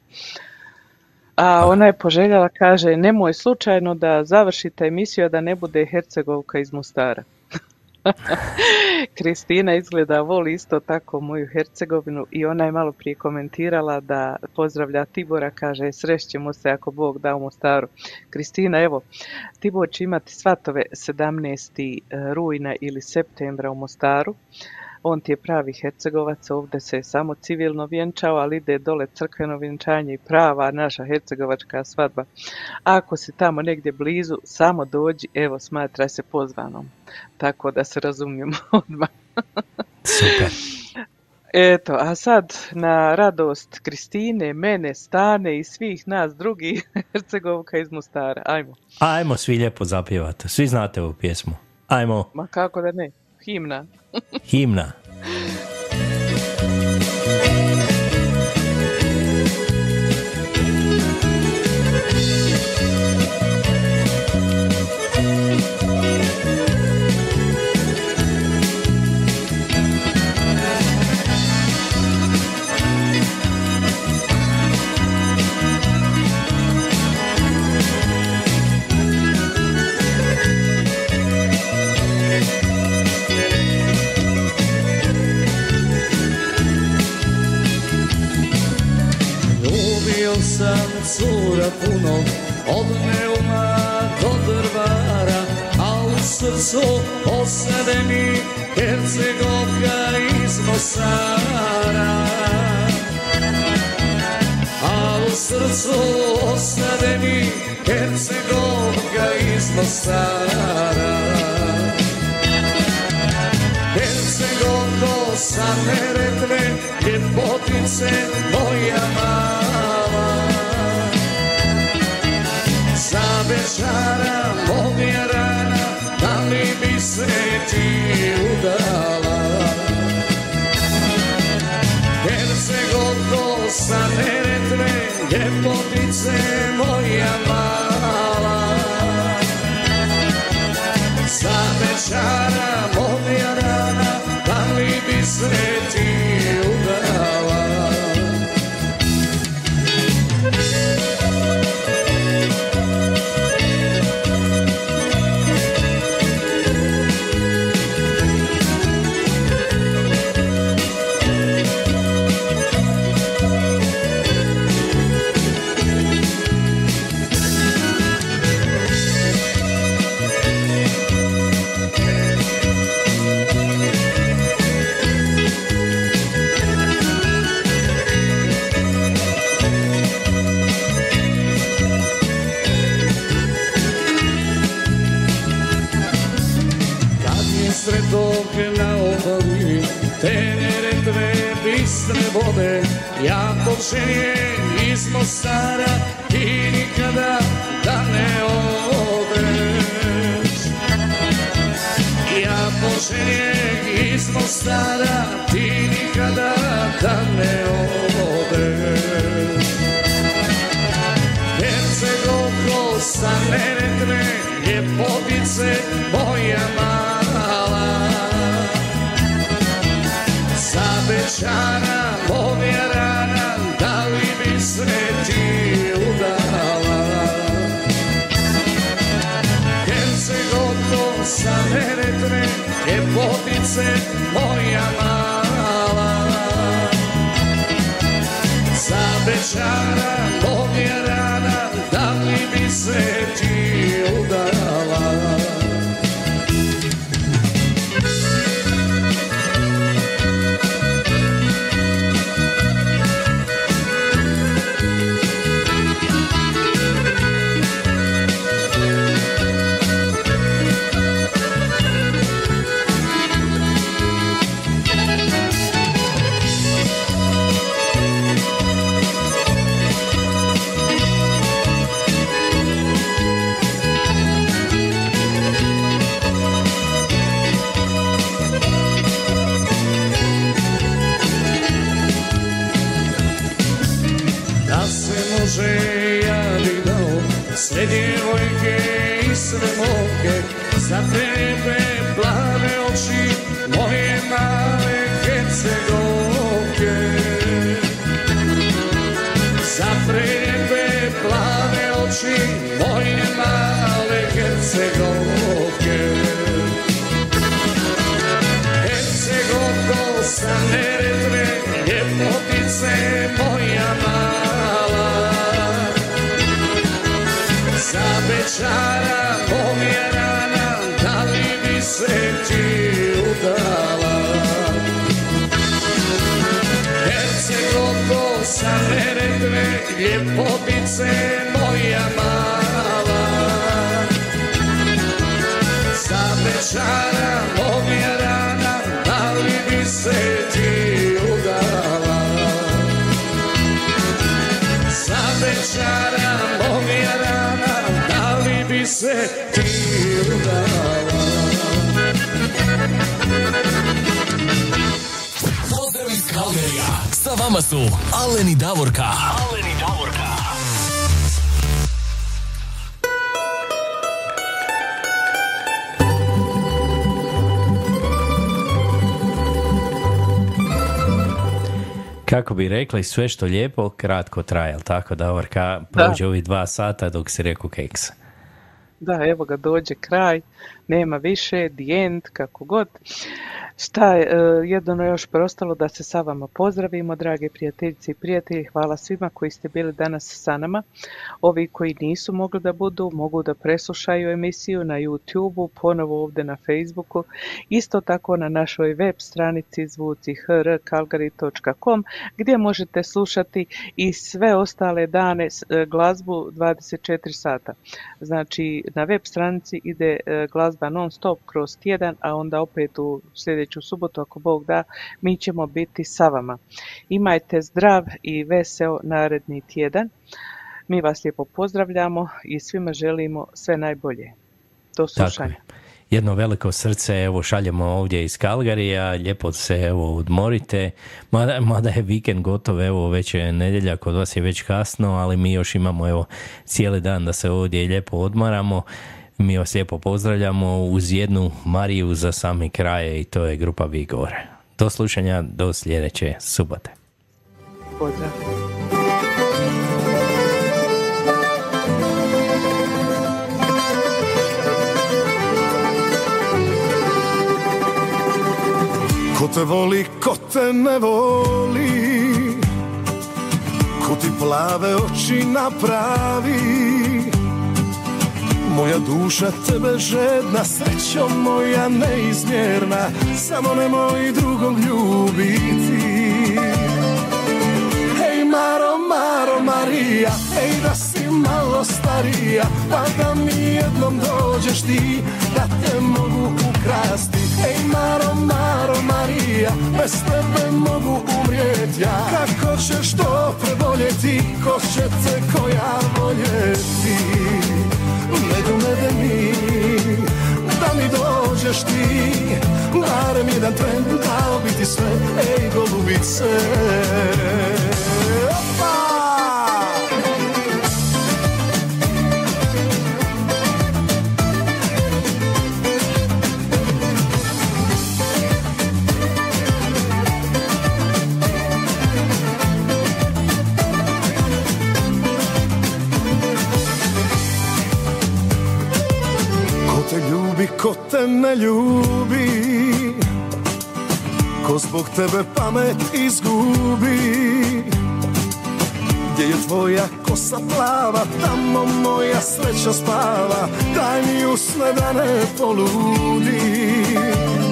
[1.36, 6.60] A ona je poželjela, kaže, nemoj slučajno da završite emisiju, a da ne bude Hercegovka
[6.60, 7.24] iz Mostara.
[9.18, 15.06] Kristina izgleda voli isto tako moju Hercegovinu i ona je malo prije komentirala da pozdravlja
[15.06, 17.88] Tibora, kaže srećemo se ako Bog da u Mostaru.
[18.30, 19.02] Kristina, evo,
[19.60, 22.00] Tibor će imati svatove 17.
[22.34, 24.36] rujna ili septembra u Mostaru.
[25.04, 30.14] On ti je pravi Hercegovac, ovdje se samo civilno vjenčao, ali ide dole crkveno vjenčanje
[30.14, 32.26] i prava naša hercegovačka svadba.
[32.84, 36.90] Ako si tamo negdje blizu, samo dođi, evo smatraj se pozvanom.
[37.38, 39.10] Tako da se razumijemo odmah.
[40.04, 40.50] Super.
[41.54, 48.42] Eto, a sad na radost Kristine, mene, Stane i svih nas drugih Hercegovka iz Mostara.
[48.46, 48.76] Ajmo.
[49.00, 50.50] Ajmo svi lijepo zapjevati.
[50.50, 51.54] Svi znate ovu pjesmu.
[51.88, 53.12] Ajmo, Ma kako da ne?
[53.46, 53.88] Himna.
[54.44, 54.94] himna.
[91.04, 92.16] Cura puno
[92.68, 93.78] Od Neuma
[94.22, 95.42] do Drvara
[95.80, 96.82] A u srcu
[97.26, 98.38] osade mi
[98.76, 102.26] Hercegovka iz Mosara
[104.84, 106.00] A u srcu
[106.54, 107.50] osade mi
[107.86, 111.24] Hercegovka iz Mosara
[113.94, 116.60] Hercegovko sa Neretve,
[117.06, 118.10] ljepotice
[118.52, 119.73] moja mala.
[123.64, 125.86] Za večara moja rana,
[126.22, 127.28] da li bi se
[127.70, 129.40] ti udala?
[132.24, 134.92] Hercegovko sa Neretve,
[135.32, 136.32] ljepotice
[136.78, 138.78] moja mala.
[141.28, 145.50] Za večara moja rana, da li bi se
[145.94, 146.33] ti
[187.84, 189.82] Je sretok na obali,
[190.22, 191.32] te neretve
[191.64, 192.82] bistre vode,
[193.24, 195.94] ja počinjem iz Mostara
[196.34, 197.40] i nikada
[197.84, 198.44] da ne
[199.20, 200.52] odeš.
[202.44, 206.56] Ja počinjem iz Mostara, ti nikada
[207.02, 207.64] da ne
[208.24, 209.68] odeš.
[211.58, 214.24] Hercegovko sa Neretve,
[214.68, 215.76] ljepotice
[216.14, 216.93] moja mala.
[221.44, 224.86] Večara moja rana, da li bi se
[225.26, 227.28] ti udala?
[229.86, 232.44] Hercegovko sa Neretve,
[232.88, 233.94] ljepotice
[234.34, 236.28] moja mala.
[238.88, 244.53] Za večara moja rana, da li bi se ti udala?
[290.24, 290.44] Moge
[290.80, 291.33] za tebe
[329.90, 331.12] Neretve ljepotice
[331.54, 333.28] moja mala
[336.08, 342.24] za bečara pomjerana da li bi se ti udala
[345.08, 347.76] za večara moja rana,
[348.08, 349.62] da li bi se ti
[350.28, 351.04] udala?
[355.70, 356.84] Pozdrav iz Kalgerija.
[357.12, 357.80] Sa vama su
[358.14, 359.04] Alen i Davorka.
[359.04, 359.63] Alen
[372.34, 375.16] Kako bi rekli, sve što lijepo, kratko traje, tako?
[375.16, 375.42] Da.
[375.92, 378.02] Prođe ovih dva sata dok si rekao keks.
[379.00, 380.42] Da, evo ga, dođe kraj,
[380.88, 382.88] nema više, the end, kako god.
[383.86, 384.38] Šta je, e,
[384.68, 388.64] jedino je još preostalo da se sa vama pozdravimo, drage prijateljice i prijatelji.
[388.64, 390.84] Hvala svima koji ste bili danas sa nama.
[391.42, 396.56] Ovi koji nisu mogli da budu, mogu da preslušaju emisiju na YouTubeu, ponovo ovdje na
[396.56, 397.24] Facebooku,
[397.70, 402.04] isto tako na našoj web stranici zvuci hrkalgari.com
[402.38, 403.66] gdje možete slušati
[403.96, 407.74] i sve ostale dane e, glazbu 24 sata.
[408.22, 413.22] Znači na web stranici ide e, glazba non stop kroz tjedan, a onda opet u
[413.74, 414.84] sljedeću subotu ako Bog da
[415.22, 416.58] mi ćemo biti sa vama.
[417.10, 420.10] Imajte zdrav i veseo naredni tjedan.
[420.88, 424.34] Mi vas lijepo pozdravljamo i svima želimo sve najbolje.
[424.98, 425.50] Do slušanja.
[425.50, 425.62] je.
[426.10, 430.92] Jedno veliko srce, evo šaljemo ovdje iz Kalgarija, lijepo se evo odmorite,
[431.32, 435.38] mada, mada je vikend gotov, evo već je nedjelja, kod vas je već kasno, ali
[435.38, 436.26] mi još imamo evo
[436.66, 438.84] cijeli dan da se ovdje lijepo odmaramo.
[439.38, 444.34] Mi vas lijepo pozdravljamo uz jednu Mariju za sami kraje i to je grupa Vigor.
[444.78, 446.92] Do slušanja, do sljedeće subote.
[448.00, 448.30] Pozdrav.
[459.40, 461.90] Ko te voli, ko te ne voli
[464.08, 467.23] Ko ti plave oči napravi
[468.76, 476.04] Moja duša tebe žedna, srećo moja neizmjerna Samo nemoj drugog ljubiti.
[478.18, 480.32] Hej Maro, Maro, Marija,
[480.64, 485.20] ej da si malo starija Pa da mi jednom dođeš ti,
[485.56, 487.38] da te mogu ukrasti.
[487.68, 489.72] Ej Maro, Maro, Marija,
[490.02, 497.83] bez tebe mogu umrijet ja Kako ćeš to preboljeti, ko će te koja voljeti
[498.64, 499.54] Medu mede mi,
[500.80, 502.34] da mi dođeš ti.
[502.94, 506.44] Barem jedan tren, dao bi ti sve, ej golubice
[530.64, 533.16] ljubi, ko te ne ljubi
[534.68, 537.84] Ko zbog tebe pamet izgubi.
[539.34, 543.68] Gdje je tvoja kosa plava Tamo moja sreća spava.
[543.96, 547.63] Daj mi usne da ne poludim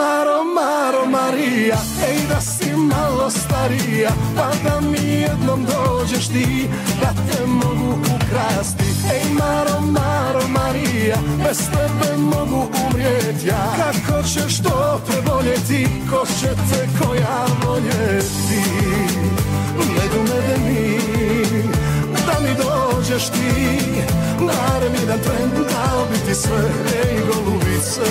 [0.00, 1.76] Maro, Maro, Marija,
[2.08, 6.68] ej da si malo starija, pa da mi jednom dođeš ti,
[7.00, 8.84] da te mogu ukrasti.
[9.14, 13.74] Ej Maro, Maro, Marija, bez tebe mogu umrijet ja.
[13.76, 18.62] Kako ćeš to preboljeti, ko će te koja voljeti?
[19.76, 20.98] Medu mede mi,
[22.26, 23.80] da mi dođeš ti,
[24.38, 26.70] barem jedan tren, dao bi ti sve,
[27.04, 28.10] ej golubice.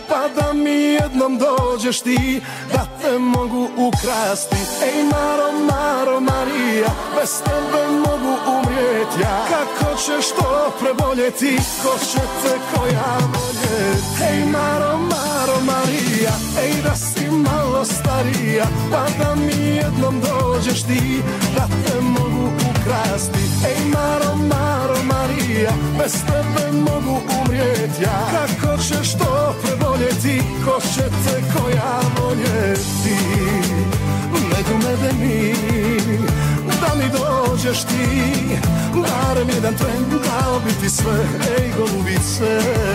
[0.11, 2.41] Pa da mi jednom dođeš ti
[2.73, 4.55] Da te mogu ukrasti.
[4.83, 9.45] Ej Maro, Maro, Marija Bez tebe mogu umrijet ja.
[9.49, 11.57] Kako ćeš to preboljeti?
[11.83, 16.33] Ko će te koja voljet Ej Maro, Maro, Marija
[16.63, 18.65] Ej da si malo starija.
[18.91, 21.21] Pa da mi jednom dođeš ti
[21.55, 23.43] Da te mogu ukrasti.
[23.67, 28.29] Ej Maro, Maro, Marija Bez tebe mogu umrijet ja.
[28.31, 33.17] Kako ćeš to preboljeti Ko će te koja voljeti?
[34.31, 35.53] Medu medeni
[36.81, 38.07] Da mi dođeš ti?
[38.93, 41.25] Barem jedan tren Dao bi ti sve
[41.57, 42.61] Ej golubice